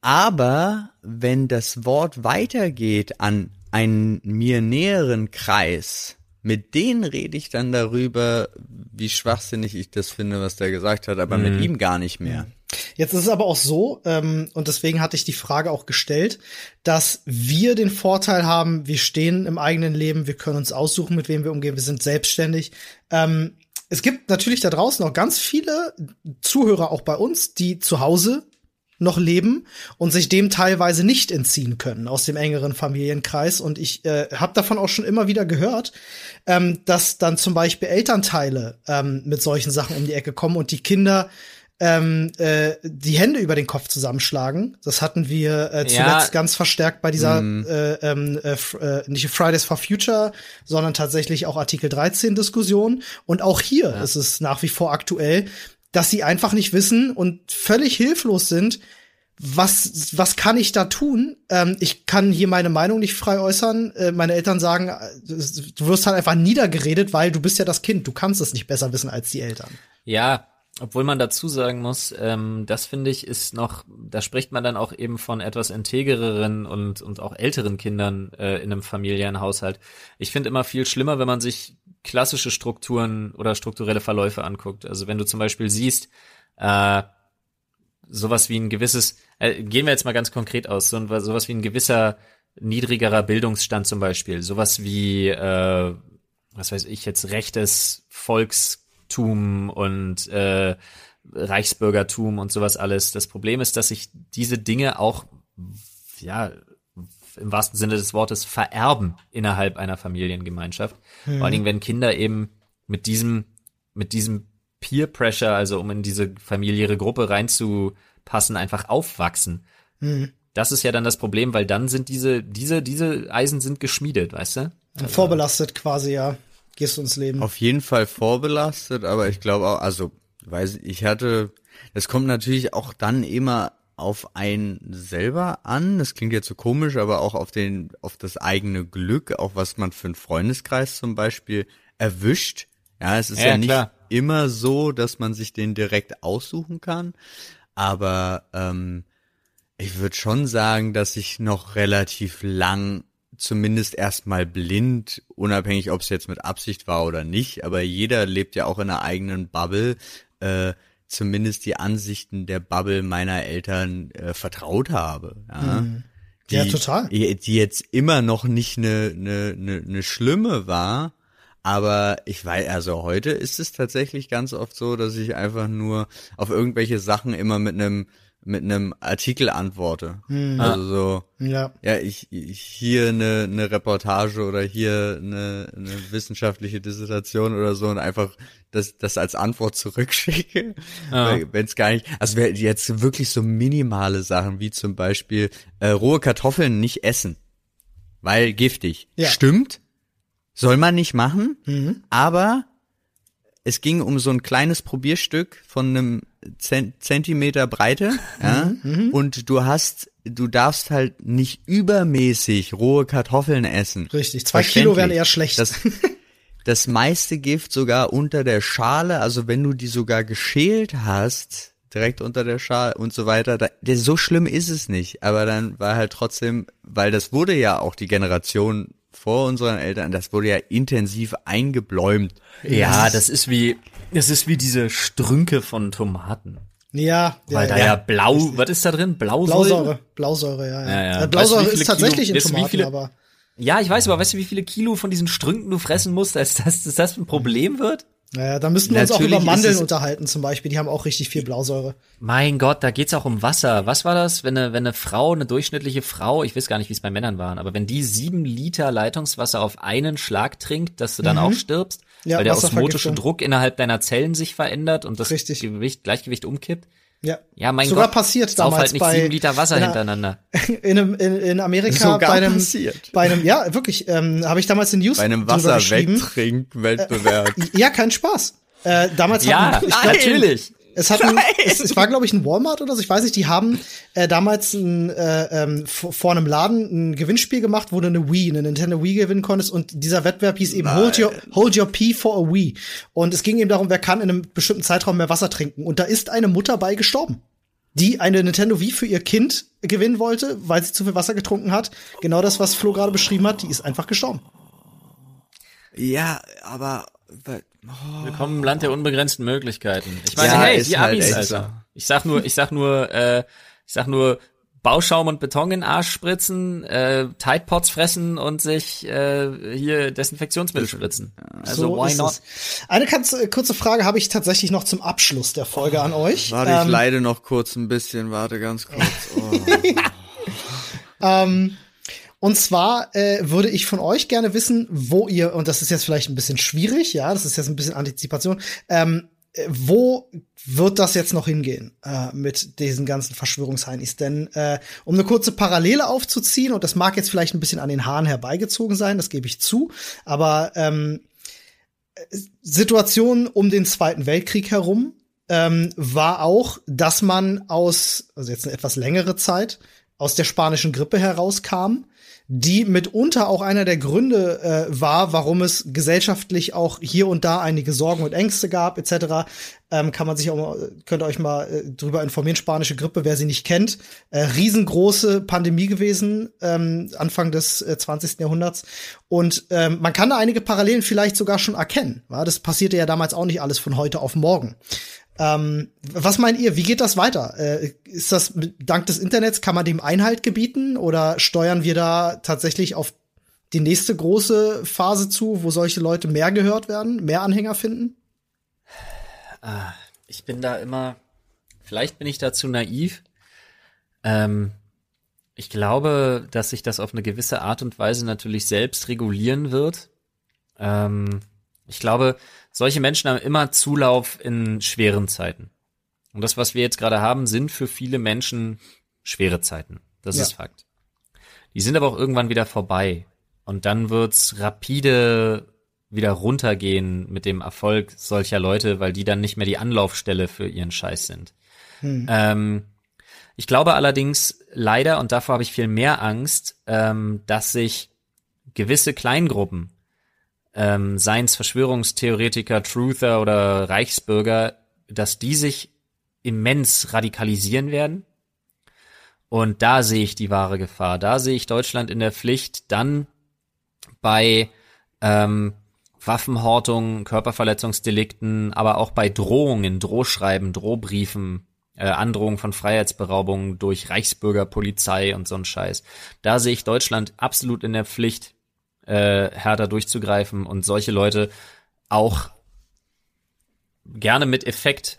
[0.00, 7.70] aber wenn das Wort weitergeht an einen mir näheren Kreis, mit denen rede ich dann
[7.70, 12.18] darüber, wie schwachsinnig ich das finde, was der gesagt hat, aber mit ihm gar nicht
[12.18, 12.48] mehr.
[12.96, 16.38] Jetzt ist es aber auch so, ähm, und deswegen hatte ich die Frage auch gestellt,
[16.82, 21.28] dass wir den Vorteil haben, wir stehen im eigenen Leben, wir können uns aussuchen, mit
[21.28, 22.72] wem wir umgehen, wir sind selbstständig.
[23.10, 23.56] Ähm,
[23.88, 25.94] es gibt natürlich da draußen auch ganz viele
[26.42, 28.44] Zuhörer, auch bei uns, die zu Hause
[28.98, 29.66] noch leben
[29.96, 33.60] und sich dem teilweise nicht entziehen können aus dem engeren Familienkreis.
[33.60, 35.92] Und ich äh, habe davon auch schon immer wieder gehört,
[36.46, 40.72] ähm, dass dann zum Beispiel Elternteile ähm, mit solchen Sachen um die Ecke kommen und
[40.72, 41.30] die Kinder
[41.80, 44.76] ähm, äh, die Hände über den Kopf zusammenschlagen.
[44.82, 46.28] Das hatten wir äh, zuletzt Ja.
[46.32, 50.32] ganz verstärkt bei dieser äh, ähm, äh, äh, nicht Fridays for Future,
[50.64, 53.02] sondern tatsächlich auch Artikel 13 Diskussion.
[53.26, 55.46] Und auch hier ist es nach wie vor aktuell,
[55.92, 58.80] dass sie einfach nicht wissen und völlig hilflos sind.
[59.40, 61.36] Was, was kann ich da tun?
[61.48, 63.92] Ähm, ich kann hier meine Meinung nicht frei äußern.
[63.94, 64.94] Äh, meine Eltern sagen, äh,
[65.76, 68.04] du wirst halt einfach niedergeredet, weil du bist ja das Kind.
[68.08, 69.70] Du kannst es nicht besser wissen als die Eltern.
[70.04, 70.48] Ja,
[70.80, 74.76] obwohl man dazu sagen muss, ähm, das finde ich ist noch, da spricht man dann
[74.76, 79.80] auch eben von etwas integereren und, und auch älteren Kindern äh, in einem familiären Haushalt.
[80.18, 84.86] Ich finde immer viel schlimmer, wenn man sich klassische Strukturen oder strukturelle Verläufe anguckt.
[84.86, 86.08] Also wenn du zum Beispiel siehst,
[86.56, 87.02] äh,
[88.08, 91.54] sowas wie ein gewisses, äh, gehen wir jetzt mal ganz konkret aus, so, sowas wie
[91.54, 92.18] ein gewisser
[92.60, 95.94] niedrigerer Bildungsstand zum Beispiel, sowas wie, äh,
[96.54, 98.06] was weiß ich jetzt, rechtes
[99.08, 100.76] Volkstum und äh,
[101.32, 103.12] Reichsbürgertum und sowas alles.
[103.12, 105.26] Das Problem ist, dass sich diese Dinge auch,
[106.20, 106.50] ja,
[107.36, 110.96] im wahrsten Sinne des Wortes vererben innerhalb einer Familiengemeinschaft.
[111.24, 112.50] Vor allen Dingen, wenn Kinder eben
[112.86, 113.44] mit diesem,
[113.94, 114.48] mit diesem
[114.80, 119.64] Peer Pressure, also um in diese familiäre Gruppe reinzupassen, einfach aufwachsen.
[120.54, 124.32] Das ist ja dann das Problem, weil dann sind diese, diese, diese Eisen sind geschmiedet,
[124.32, 124.72] weißt du?
[125.06, 126.36] Vorbelastet quasi, ja.
[126.78, 127.42] Gehst du ins Leben.
[127.42, 130.12] Auf jeden Fall vorbelastet, aber ich glaube auch, also,
[130.46, 131.50] weiß ich hatte,
[131.92, 135.98] das kommt natürlich auch dann immer auf einen selber an.
[135.98, 139.76] Das klingt jetzt so komisch, aber auch auf den, auf das eigene Glück, auch was
[139.76, 141.66] man für einen Freundeskreis zum Beispiel
[141.98, 142.68] erwischt.
[143.00, 143.90] Ja, es ist ja, Ja, nicht klar.
[144.08, 147.12] immer so, dass man sich den direkt aussuchen kann,
[147.74, 149.02] aber ähm,
[149.78, 153.02] ich würde schon sagen, dass ich noch relativ lang
[153.38, 158.56] zumindest erstmal blind, unabhängig ob es jetzt mit Absicht war oder nicht, aber jeder lebt
[158.56, 159.96] ja auch in einer eigenen Bubble,
[160.40, 160.74] äh,
[161.06, 165.36] zumindest die Ansichten der Bubble meiner Eltern äh, vertraut habe.
[165.48, 165.86] Ja,
[166.50, 167.08] die, Ja, total.
[167.08, 171.14] Die, die jetzt immer noch nicht eine, eine, eine, eine schlimme war,
[171.62, 176.08] aber ich weiß, also heute ist es tatsächlich ganz oft so, dass ich einfach nur
[176.36, 178.06] auf irgendwelche Sachen immer mit einem
[178.44, 180.22] mit einem Artikel antworte.
[180.58, 180.82] Also
[181.38, 181.74] so, Ja.
[181.82, 187.88] ja, ich, ich hier eine, eine Reportage oder hier eine, eine wissenschaftliche Dissertation oder so
[187.88, 188.34] und einfach
[188.70, 190.74] das, das als Antwort zurückschicke.
[191.10, 195.88] Wenn es gar nicht, also wer- jetzt wirklich so minimale Sachen wie zum Beispiel äh,
[195.90, 197.36] rohe Kartoffeln nicht essen,
[198.22, 199.08] weil giftig.
[199.16, 199.28] Ja.
[199.28, 199.80] Stimmt,
[200.54, 201.56] soll man nicht machen,
[202.08, 202.64] aber
[203.64, 206.22] es ging um so ein kleines Probierstück von einem
[206.58, 208.72] Zen Zentimeter Breite, ja,
[209.12, 214.06] und du hast, du darfst halt nicht übermäßig rohe Kartoffeln essen.
[214.12, 214.46] Richtig.
[214.46, 215.58] Zwei Kilo wären eher schlecht.
[215.58, 215.74] Das,
[216.64, 222.20] das meiste Gift sogar unter der Schale, also wenn du die sogar geschält hast, direkt
[222.20, 225.22] unter der Schale und so weiter, da, der, so schlimm ist es nicht.
[225.22, 228.88] Aber dann war halt trotzdem, weil das wurde ja auch die Generation
[229.18, 232.34] vor unseren Eltern, das wurde ja intensiv eingebläumt.
[232.62, 233.76] Ja, das ist wie,
[234.12, 236.58] Das ist wie diese Strünke von Tomaten.
[236.92, 239.18] Ja, Weil ja, da ja, blau, was ist da drin?
[239.18, 239.66] Blausäure?
[239.68, 240.88] Blausäure, Blausäure, ja, ja.
[240.88, 241.24] Ja, ja.
[241.24, 243.10] Äh, Blausäure Weißt du, wie ist viele tatsächlich Kilo- in Tomaten, viele- aber
[243.58, 246.36] Ja, ich weiß, aber weißt du, wie viele Kilo von diesen Strünken du fressen musst,
[246.36, 248.06] als das, dass das ein Problem wird?
[248.34, 250.70] Naja, da müssten wir uns auch Natürlich über Mandeln unterhalten zum Beispiel.
[250.70, 251.94] Die haben auch richtig viel Blausäure.
[252.20, 253.86] Mein Gott, da geht's auch um Wasser.
[253.86, 256.90] Was war das, wenn eine, wenn eine Frau, eine durchschnittliche Frau, ich weiß gar nicht,
[256.90, 261.00] wie es bei Männern waren, aber wenn die sieben Liter Leitungswasser auf einen Schlag trinkt,
[261.00, 262.30] dass du dann auch stirbst, Mhm.
[262.30, 265.60] Ja, weil der osmotische Druck innerhalb deiner Zellen sich verändert und das Richtig.
[265.60, 266.88] Gewicht, Gleichgewicht umkippt.
[267.22, 267.38] Ja.
[267.56, 268.14] Ja, mein Sogar Gott.
[268.14, 270.38] passiert sauf damals halt nicht bei sieben Liter Wasser in einer- hintereinander.
[270.82, 273.10] In, einem, in, in Amerika Sogar bei einem, passiert.
[273.12, 276.14] bei einem, ja, wirklich, ähm, habe ich damals in News Bei einem drüber geschrieben.
[276.20, 277.54] Wasser-Wegtrink-Wettbewerb.
[277.72, 278.54] Ja, kein Spaß.
[278.84, 280.72] Äh, damals Ja, hatten, ich glaub, natürlich.
[280.98, 283.36] Es hat ein, es, es war glaube ich ein Walmart oder so, ich weiß nicht,
[283.36, 283.78] die haben
[284.14, 288.30] äh, damals ein, äh, ähm, vor, vor einem Laden ein Gewinnspiel gemacht, wo du eine
[288.32, 291.86] Wii, eine Nintendo Wii gewinnen konntest und dieser Wettbewerb hieß eben Hold your, Hold your
[291.86, 292.74] Pee for a Wii
[293.12, 296.00] und es ging eben darum, wer kann in einem bestimmten Zeitraum mehr Wasser trinken und
[296.00, 297.42] da ist eine Mutter bei gestorben,
[297.94, 301.70] die eine Nintendo Wii für ihr Kind gewinnen wollte, weil sie zu viel Wasser getrunken
[301.70, 301.92] hat.
[302.20, 304.40] Genau das, was Flo gerade beschrieben hat, die ist einfach gestorben.
[305.94, 307.06] ja, aber
[308.24, 310.20] Willkommen im Land der unbegrenzten Möglichkeiten.
[310.28, 311.84] Ich meine, Ja, hey, die halt Amis, Alter.
[311.94, 313.44] Ich sag nur, ich sag nur, äh,
[313.86, 314.38] ich sag nur,
[314.82, 320.88] Bauschaum und Beton in Arsch spritzen, äh, Tide Pods fressen und sich äh, hier Desinfektionsmittel
[320.88, 321.32] spritzen.
[321.66, 322.30] Also so why not?
[322.30, 322.42] es.
[322.88, 326.52] Eine ganz, äh, kurze Frage habe ich tatsächlich noch zum Abschluss der Folge an euch.
[326.52, 329.06] warte, ich Ähm, leide noch kurz ein bisschen, warte ganz kurz.
[329.36, 329.50] Oh.
[331.20, 331.76] Ähm,
[332.40, 336.04] und zwar äh, würde ich von euch gerne wissen, wo ihr, und das ist jetzt
[336.04, 340.30] vielleicht ein bisschen schwierig, ja, das ist jetzt ein bisschen Antizipation, ähm, äh, wo
[340.64, 344.16] wird das jetzt noch hingehen äh, mit diesen ganzen Verschwörungsheinis?
[344.16, 347.88] Denn äh, um eine kurze Parallele aufzuziehen, und das mag jetzt vielleicht ein bisschen an
[347.88, 349.90] den Haaren herbeigezogen sein, das gebe ich zu,
[350.24, 351.20] aber ähm,
[352.62, 355.14] Situation um den Zweiten Weltkrieg herum
[355.48, 359.78] ähm, war auch, dass man aus, also jetzt eine etwas längere Zeit,
[360.18, 362.04] aus der spanischen Grippe herauskam,
[362.50, 367.60] die mitunter auch einer der Gründe äh, war, warum es gesellschaftlich auch hier und da
[367.60, 369.46] einige Sorgen und Ängste gab, etc.
[369.90, 373.26] Ähm, kann man sich auch mal, könnt ihr euch mal äh, drüber informieren, spanische Grippe,
[373.26, 373.98] wer sie nicht kennt.
[374.30, 378.40] Äh, riesengroße Pandemie gewesen, ähm, Anfang des äh, 20.
[378.40, 378.84] Jahrhunderts.
[379.28, 382.22] Und ähm, man kann da einige Parallelen vielleicht sogar schon erkennen.
[382.30, 382.46] Ja?
[382.46, 384.74] Das passierte ja damals auch nicht alles von heute auf morgen.
[385.38, 386.76] Ähm, was meint ihr?
[386.76, 387.54] Wie geht das weiter?
[387.58, 392.36] Äh, ist das dank des Internets, kann man dem Einhalt gebieten oder steuern wir da
[392.36, 393.14] tatsächlich auf
[393.72, 398.16] die nächste große Phase zu, wo solche Leute mehr gehört werden, mehr Anhänger finden?
[400.26, 401.16] Ich bin da immer,
[401.82, 403.22] vielleicht bin ich da zu naiv.
[404.24, 404.72] Ähm,
[405.54, 410.08] ich glaube, dass sich das auf eine gewisse Art und Weise natürlich selbst regulieren wird.
[410.78, 411.40] Ähm,
[411.86, 412.36] ich glaube,
[412.78, 415.70] solche Menschen haben immer Zulauf in schweren Zeiten.
[416.32, 418.78] Und das, was wir jetzt gerade haben, sind für viele Menschen
[419.24, 420.00] schwere Zeiten.
[420.22, 420.42] Das Ja.
[420.42, 420.86] ist Fakt.
[421.74, 423.26] Die sind aber auch irgendwann wieder vorbei.
[423.64, 425.66] Und dann wird's rapide
[426.08, 430.68] wieder runtergehen mit dem Erfolg solcher Leute, weil die dann nicht mehr die Anlaufstelle für
[430.68, 431.54] ihren Scheiß sind.
[432.28, 432.84] Ähm,
[433.56, 438.08] ich glaube allerdings leider, und davor habe ich viel mehr Angst, ähm, dass sich
[438.74, 439.90] gewisse Kleingruppen,
[440.78, 444.76] ähm, seien es Verschwörungstheoretiker, Truther oder Reichsbürger,
[445.08, 445.90] dass die sich
[446.42, 448.24] immens radikalisieren werden.
[449.48, 451.18] Und da sehe ich die wahre Gefahr.
[451.18, 453.26] Da sehe ich Deutschland in der Pflicht, dann
[454.20, 454.70] bei
[455.20, 455.74] ähm,
[456.24, 461.66] Waffenhortung, Körperverletzungsdelikten, aber auch bei Drohungen, Drohschreiben, Drohbriefen,
[461.96, 466.04] äh, Androhung von Freiheitsberaubungen durch Reichsbürgerpolizei und so ein Scheiß.
[466.42, 468.54] Da sehe ich Deutschland absolut in der Pflicht,
[469.08, 471.50] äh, härter durchzugreifen und solche Leute
[472.08, 472.50] auch
[474.04, 475.18] gerne mit Effekt.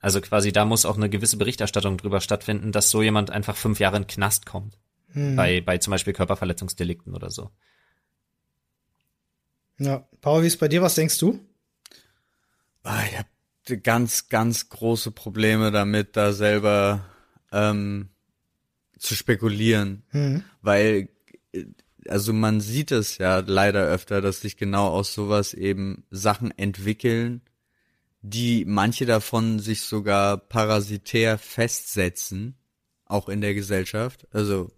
[0.00, 3.78] Also quasi, da muss auch eine gewisse Berichterstattung drüber stattfinden, dass so jemand einfach fünf
[3.78, 4.78] Jahre in den Knast kommt.
[5.14, 7.50] Bei, bei zum Beispiel Körperverletzungsdelikten oder so.
[9.78, 10.08] Ja.
[10.22, 10.80] Paul, wie ist bei dir?
[10.80, 11.38] Was denkst du?
[12.82, 17.04] Ah, ich habe ganz, ganz große Probleme damit, da selber
[17.52, 18.08] ähm,
[18.98, 20.02] zu spekulieren,
[20.62, 21.08] weil
[21.52, 21.66] äh,
[22.08, 27.42] also man sieht es ja leider öfter, dass sich genau aus sowas eben Sachen entwickeln,
[28.22, 32.54] die manche davon sich sogar parasitär festsetzen,
[33.04, 34.26] auch in der Gesellschaft.
[34.32, 34.70] Also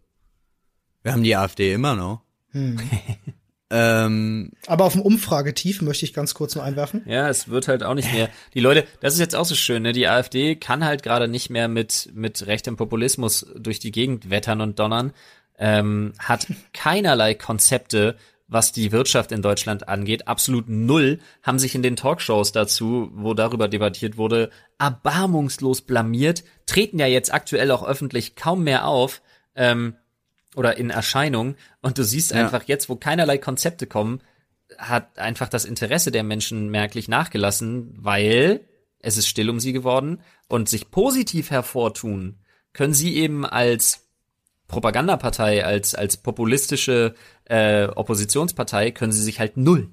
[1.03, 2.23] wir haben die AfD immer noch.
[3.71, 7.03] ähm, Aber auf dem Umfragetief möchte ich ganz kurz nur einwerfen.
[7.07, 8.31] Ja, es wird halt auch nicht mehr.
[8.55, 9.93] Die Leute, das ist jetzt auch so schön, ne?
[9.93, 14.63] Die AfD kann halt gerade nicht mehr mit, mit rechtem Populismus durch die Gegend wettern
[14.63, 15.13] und donnern,
[15.59, 20.29] ähm, hat keinerlei Konzepte, was die Wirtschaft in Deutschland angeht.
[20.29, 26.99] Absolut null haben sich in den Talkshows dazu, wo darüber debattiert wurde, erbarmungslos blamiert, treten
[26.99, 29.23] ja jetzt aktuell auch öffentlich kaum mehr auf
[29.55, 29.97] ähm,
[30.55, 31.57] oder in Erscheinung.
[31.81, 32.39] Und du siehst Ja.
[32.45, 34.21] einfach jetzt, wo keinerlei Konzepte kommen,
[34.79, 38.61] hat einfach das Interesse der Menschen merklich nachgelassen, weil
[38.99, 42.39] es ist still um sie geworden und sich positiv hervortun
[42.73, 44.04] können sie eben als
[44.75, 47.15] Propagandapartei, als, als populistische
[47.45, 49.89] äh, Oppositionspartei, können sie sich halt null.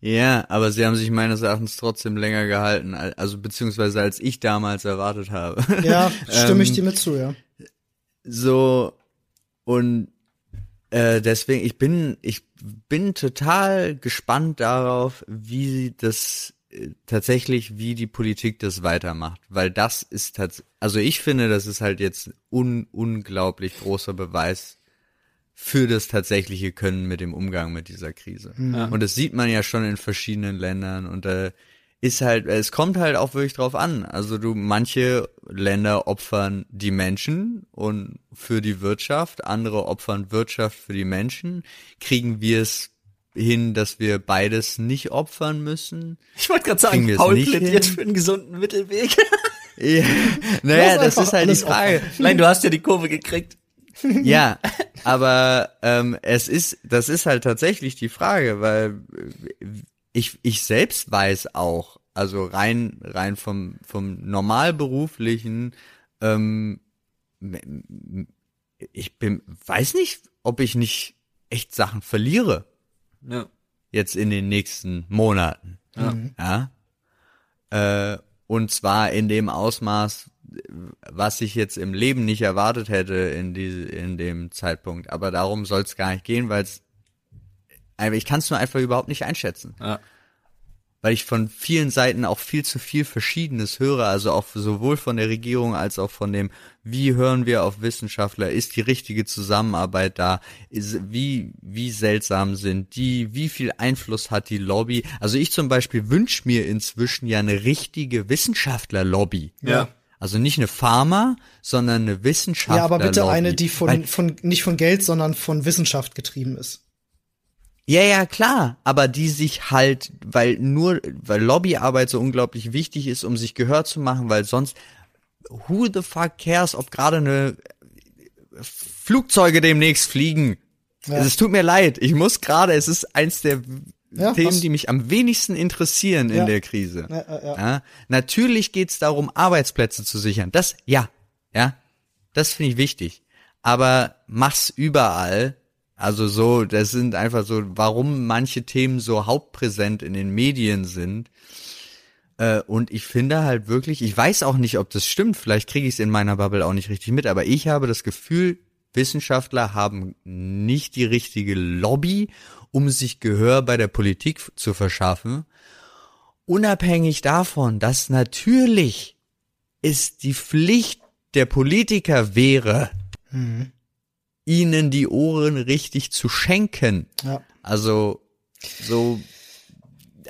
[0.00, 4.40] Ja, aber sie haben sich meines Erachtens trotzdem länger gehalten, al- also beziehungsweise als ich
[4.40, 5.62] damals erwartet habe.
[5.84, 7.34] Ja, stimme ich Ähm, dir mit zu, ja.
[8.24, 8.92] So
[9.64, 10.08] und
[10.90, 12.42] äh, deswegen ich bin ich
[12.88, 16.57] bin total gespannt darauf, wie das äh,
[17.06, 21.80] tatsächlich wie die Politik das weitermacht, weil das ist tatsächlich also ich finde, das ist
[21.80, 24.78] halt jetzt un unglaublich großer Beweis
[25.54, 28.54] für das tatsächliche Können mit dem Umgang mit dieser Krise.
[28.92, 31.50] Und das sieht man ja schon in verschiedenen Ländern und da
[32.00, 34.04] ist halt, es kommt halt auch wirklich drauf an.
[34.04, 40.92] Also du, manche Länder opfern die Menschen und für die Wirtschaft, andere opfern Wirtschaft für
[40.92, 41.64] die Menschen.
[41.98, 42.92] Kriegen wir es
[43.38, 46.18] hin, dass wir beides nicht opfern müssen?
[46.36, 47.94] Ich wollte gerade sagen, Paul plädiert hin?
[47.94, 49.16] für einen gesunden Mittelweg.
[49.80, 50.02] Ja,
[50.64, 52.02] naja, das ist halt die Frage.
[52.18, 53.56] Nein, du hast ja die Kurve gekriegt.
[54.22, 54.58] Ja,
[55.04, 59.00] aber ähm, es ist, das ist halt tatsächlich die Frage, weil
[60.12, 65.74] ich, ich selbst weiß auch, also rein, rein vom, vom normalberuflichen,
[66.20, 66.80] ähm,
[68.92, 71.14] ich bin, weiß nicht, ob ich nicht
[71.50, 72.66] echt Sachen verliere
[73.22, 73.46] Ja.
[73.90, 75.78] jetzt in den nächsten Monaten.
[76.38, 76.70] Ja.
[78.14, 80.30] Äh, und zwar in dem Ausmaß,
[81.10, 85.10] was ich jetzt im Leben nicht erwartet hätte in, diese, in dem Zeitpunkt.
[85.10, 86.82] Aber darum soll es gar nicht gehen, weil es
[88.12, 89.74] ich kann es nur einfach überhaupt nicht einschätzen.
[89.80, 89.98] Ja.
[91.00, 95.16] Weil ich von vielen Seiten auch viel zu viel Verschiedenes höre, also auch sowohl von
[95.16, 96.50] der Regierung als auch von dem,
[96.82, 100.40] wie hören wir auf Wissenschaftler, ist die richtige Zusammenarbeit da,
[100.70, 105.04] ist, wie, wie seltsam sind die, wie viel Einfluss hat die Lobby.
[105.20, 109.52] Also ich zum Beispiel wünsche mir inzwischen ja eine richtige Wissenschaftlerlobby.
[109.62, 109.88] Ja.
[110.18, 112.90] Also nicht eine Pharma, sondern eine Wissenschaftlerlobby.
[112.90, 116.87] Ja, aber bitte eine, die von, von, nicht von Geld, sondern von Wissenschaft getrieben ist.
[117.88, 123.24] Ja, ja, klar, aber die sich halt, weil nur, weil Lobbyarbeit so unglaublich wichtig ist,
[123.24, 124.76] um sich gehört zu machen, weil sonst,
[125.48, 127.56] who the fuck cares, ob gerade eine
[128.60, 130.58] Flugzeuge demnächst fliegen.
[131.06, 131.18] Ja.
[131.18, 133.62] Es tut mir leid, ich muss gerade, es ist eins der
[134.10, 136.40] Ja, Themen, was- die mich am wenigsten interessieren Ja.
[136.40, 137.06] in der Krise.
[138.08, 140.50] Natürlich geht's darum, Arbeitsplätze zu sichern.
[140.52, 141.08] Das, ja,
[141.54, 141.76] ja,
[142.34, 143.22] das finde ich wichtig.
[143.62, 145.56] Aber mach's überall.
[145.98, 151.28] Also so, das sind einfach so, warum manche Themen so hauptpräsent in den Medien sind.
[152.36, 155.88] Äh, und ich finde halt wirklich, ich weiß auch nicht, ob das stimmt, vielleicht kriege
[155.88, 158.60] ich es in meiner Bubble auch nicht richtig mit, aber ich habe das Gefühl,
[158.94, 162.28] Wissenschaftler haben nicht die richtige Lobby,
[162.70, 165.46] um sich Gehör bei der Politik zu verschaffen.
[166.46, 169.16] Unabhängig davon, dass natürlich
[169.82, 171.00] es die Pflicht
[171.34, 172.90] der Politiker wäre,
[174.48, 177.06] ihnen die Ohren richtig zu schenken.
[177.22, 177.42] Ja.
[177.62, 178.22] Also
[178.82, 179.20] so,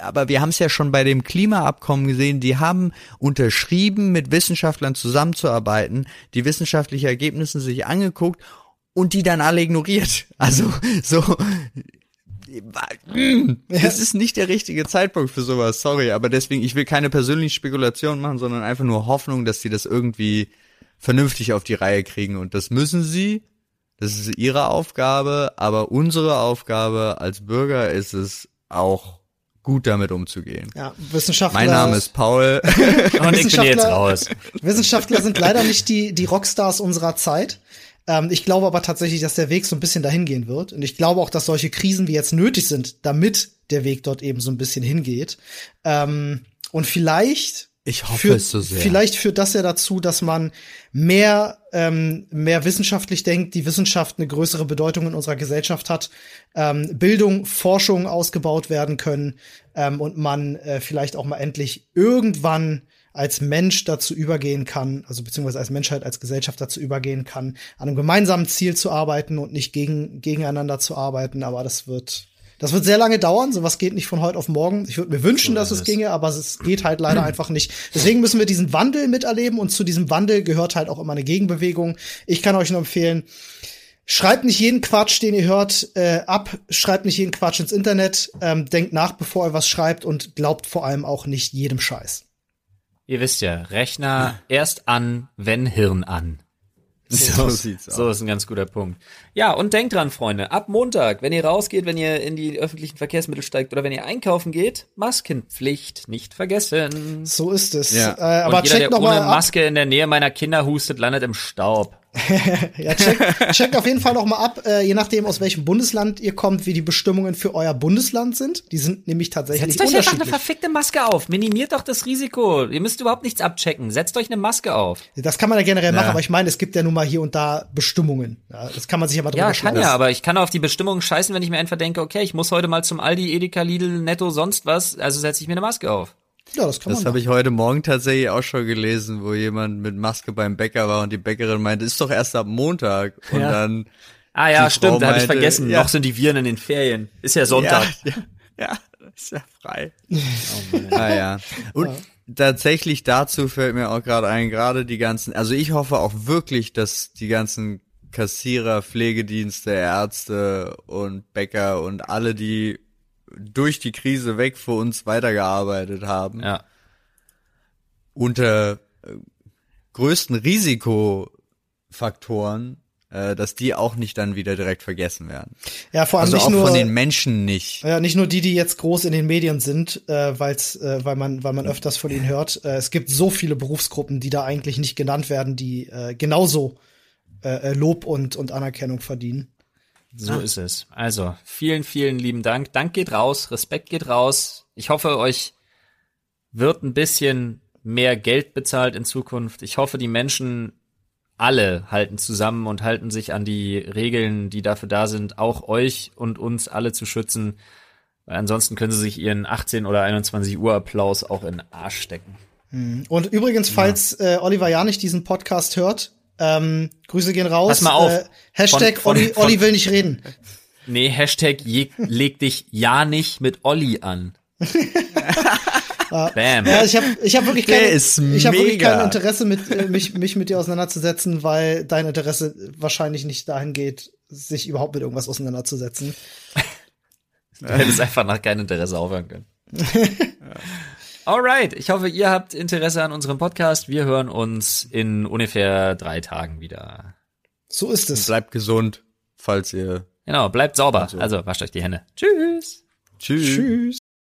[0.00, 4.96] aber wir haben es ja schon bei dem Klimaabkommen gesehen, die haben unterschrieben, mit Wissenschaftlern
[4.96, 8.42] zusammenzuarbeiten, die wissenschaftliche Ergebnisse sich angeguckt
[8.92, 10.26] und die dann alle ignoriert.
[10.38, 11.36] Also so,
[13.68, 17.54] es ist nicht der richtige Zeitpunkt für sowas, sorry, aber deswegen, ich will keine persönlichen
[17.54, 20.48] Spekulationen machen, sondern einfach nur Hoffnung, dass sie das irgendwie
[20.98, 23.42] vernünftig auf die Reihe kriegen und das müssen sie.
[24.00, 29.18] Das ist ihre Aufgabe, aber unsere Aufgabe als Bürger ist es auch
[29.62, 30.70] gut damit umzugehen.
[30.74, 31.60] Ja, Wissenschaftler.
[31.60, 32.62] Mein Name ist Paul.
[32.64, 34.26] Und ich bin jetzt Wissenschaftler- raus.
[34.62, 37.58] Wissenschaftler sind leider nicht die, die Rockstars unserer Zeit.
[38.06, 40.72] Ähm, ich glaube aber tatsächlich, dass der Weg so ein bisschen dahin gehen wird.
[40.72, 44.22] Und ich glaube auch, dass solche Krisen wie jetzt nötig sind, damit der Weg dort
[44.22, 45.36] eben so ein bisschen hingeht.
[45.84, 48.80] Ähm, und vielleicht Ich hoffe führt, es so sehr.
[48.80, 50.52] Vielleicht führt das ja dazu, dass man
[50.92, 56.10] mehr, ähm, mehr wissenschaftlich denkt, die Wissenschaft eine größere Bedeutung in unserer Gesellschaft hat,
[56.54, 59.38] ähm, Bildung, Forschung ausgebaut werden können
[59.74, 62.82] ähm, und man äh, vielleicht auch mal endlich irgendwann
[63.14, 67.88] als Mensch dazu übergehen kann, also beziehungsweise als Menschheit, als Gesellschaft dazu übergehen kann, an
[67.88, 71.42] einem gemeinsamen Ziel zu arbeiten und nicht gegen, gegeneinander zu arbeiten.
[71.42, 72.28] Aber das wird,
[72.58, 73.52] das wird sehr lange dauern.
[73.52, 74.86] Sowas geht nicht von heute auf morgen.
[74.88, 77.72] Ich würde mir wünschen, dass es ginge, aber es geht halt leider einfach nicht.
[77.94, 81.24] Deswegen müssen wir diesen Wandel miterleben und zu diesem Wandel gehört halt auch immer eine
[81.24, 81.96] Gegenbewegung.
[82.26, 83.24] Ich kann euch nur empfehlen,
[84.10, 86.56] Schreibt nicht jeden Quatsch, den ihr hört, äh, ab.
[86.70, 88.32] Schreibt nicht jeden Quatsch ins Internet.
[88.40, 92.24] Ähm, denkt nach, bevor ihr was schreibt und glaubt vor allem auch nicht jedem Scheiß.
[93.04, 96.42] Ihr wisst ja, Rechner erst an, wenn Hirn an.
[97.08, 99.00] So sieht's So ist ein ganz guter Punkt.
[99.34, 102.96] Ja, und denkt dran, Freunde, ab Montag, wenn ihr rausgeht, wenn ihr in die öffentlichen
[102.96, 107.24] Verkehrsmittel steigt oder wenn ihr einkaufen geht, Maskenpflicht nicht vergessen.
[107.24, 107.94] So ist es.
[107.94, 108.14] Ja.
[108.18, 109.36] Äh, aber und jeder, checkt der noch ohne mal ab.
[109.36, 111.97] Maske in der Nähe meiner Kinder hustet, landet im Staub.
[112.78, 116.20] Ja, checkt, checkt auf jeden Fall noch mal ab, äh, je nachdem aus welchem Bundesland
[116.20, 118.70] ihr kommt, wie die Bestimmungen für euer Bundesland sind.
[118.72, 121.28] Die sind nämlich tatsächlich Setzt euch einfach eine verfickte Maske auf.
[121.28, 122.64] Minimiert doch das Risiko.
[122.66, 123.90] Ihr müsst überhaupt nichts abchecken.
[123.90, 125.00] Setzt euch eine Maske auf.
[125.16, 126.10] Das kann man ja generell machen, Ja.
[126.10, 128.42] aber ich meine, es gibt ja nun mal hier und da Bestimmungen.
[128.52, 130.58] Ja, das kann man sich aber drüber Ja, kann ja, aber ich kann auf die
[130.60, 133.62] Bestimmungen scheißen, wenn ich mir einfach denke, okay, ich muss heute mal zum Aldi, Edeka,
[133.62, 136.14] Lidl, Netto, sonst was, also setze ich mir eine Maske auf.
[136.54, 139.94] Ja, das kann Das habe ich heute Morgen tatsächlich auch schon gelesen, wo jemand mit
[139.96, 143.14] Maske beim Bäcker war und die Bäckerin meinte, ist doch erst ab Montag.
[143.32, 143.50] Und Ja.
[143.52, 143.88] dann
[144.32, 145.68] Ah ja, stimmt, da habe ich vergessen.
[145.68, 145.80] ja.
[145.82, 147.08] Noch sind die Viren in den Ferien.
[147.22, 147.86] Ist ja Sonntag.
[148.04, 148.12] Ja,
[148.58, 148.78] ja,
[149.16, 149.92] ist ja frei.
[150.92, 151.38] ah ja.
[151.72, 151.90] Und
[152.34, 156.72] tatsächlich dazu fällt mir auch gerade ein, gerade die ganzen, also ich hoffe auch wirklich,
[156.72, 157.80] dass die ganzen
[158.12, 162.78] Kassierer, Pflegedienste, Ärzte und Bäcker und alle, die
[163.36, 166.64] durch die Krise weg für uns weitergearbeitet haben, Ja.
[168.14, 169.12] unter äh,
[169.92, 172.78] größten Risikofaktoren,
[173.10, 175.54] äh, dass die auch nicht dann wieder direkt vergessen werden.
[175.92, 177.82] Ja, vor allem Also nicht auch nur von den Menschen nicht.
[177.82, 181.16] Ja, nicht nur die, die jetzt groß in den Medien sind, äh, weil's, äh, weil
[181.16, 182.60] man, weil man öfters von ihnen hört.
[182.64, 186.76] Äh, es gibt so viele Berufsgruppen, die da eigentlich nicht genannt werden, die äh, genauso
[187.44, 189.52] äh, äh, Lob und, und Anerkennung verdienen.
[190.14, 190.86] So ist es.
[190.90, 192.72] Also, vielen, vielen lieben Dank.
[192.72, 194.66] Dank geht raus, Respekt geht raus.
[194.74, 195.54] Ich hoffe, euch
[196.50, 199.62] wird ein bisschen mehr Geld bezahlt in Zukunft.
[199.62, 200.72] Ich hoffe, die Menschen
[201.36, 206.10] alle halten zusammen und halten sich an die Regeln, die dafür da sind, auch euch
[206.16, 207.58] und uns alle zu schützen.
[208.26, 212.00] Weil ansonsten können sie sich ihren 18 oder 21 Uhr Applaus auch in den Arsch
[212.00, 212.36] stecken.
[213.08, 217.68] Und übrigens, falls äh, Oliver Janich diesen Podcast hört, ähm, Grüße gehen raus.
[217.68, 218.10] Pass mal auf.
[218.12, 220.22] Äh, Hashtag Von- von- Olli, von- Olli will nicht reden.
[220.86, 224.36] Nee, Hashtag je, leg dich ja nicht mit Olli an.
[226.10, 226.64] Bam.
[226.66, 230.14] Ja, ich habe ich hab wirklich, kein, ich hab wirklich kein Interesse, mit, äh, mich,
[230.14, 235.28] mich mit dir auseinanderzusetzen, weil dein Interesse wahrscheinlich nicht dahin geht, sich überhaupt mit irgendwas
[235.28, 236.14] auseinanderzusetzen.
[237.60, 239.46] Du hättest einfach nach kein Interesse aufhören können.
[241.28, 243.86] Alright, ich hoffe, ihr habt Interesse an unserem Podcast.
[243.86, 247.16] Wir hören uns in ungefähr drei Tagen wieder.
[247.68, 248.28] So ist es.
[248.28, 249.04] Bleibt gesund,
[249.36, 250.06] falls ihr.
[250.24, 251.06] Genau, bleibt sauber.
[251.18, 252.00] Also wascht euch die Hände.
[252.16, 252.82] Tschüss.
[253.18, 253.44] Tschüss.
[253.44, 253.98] Tschüss.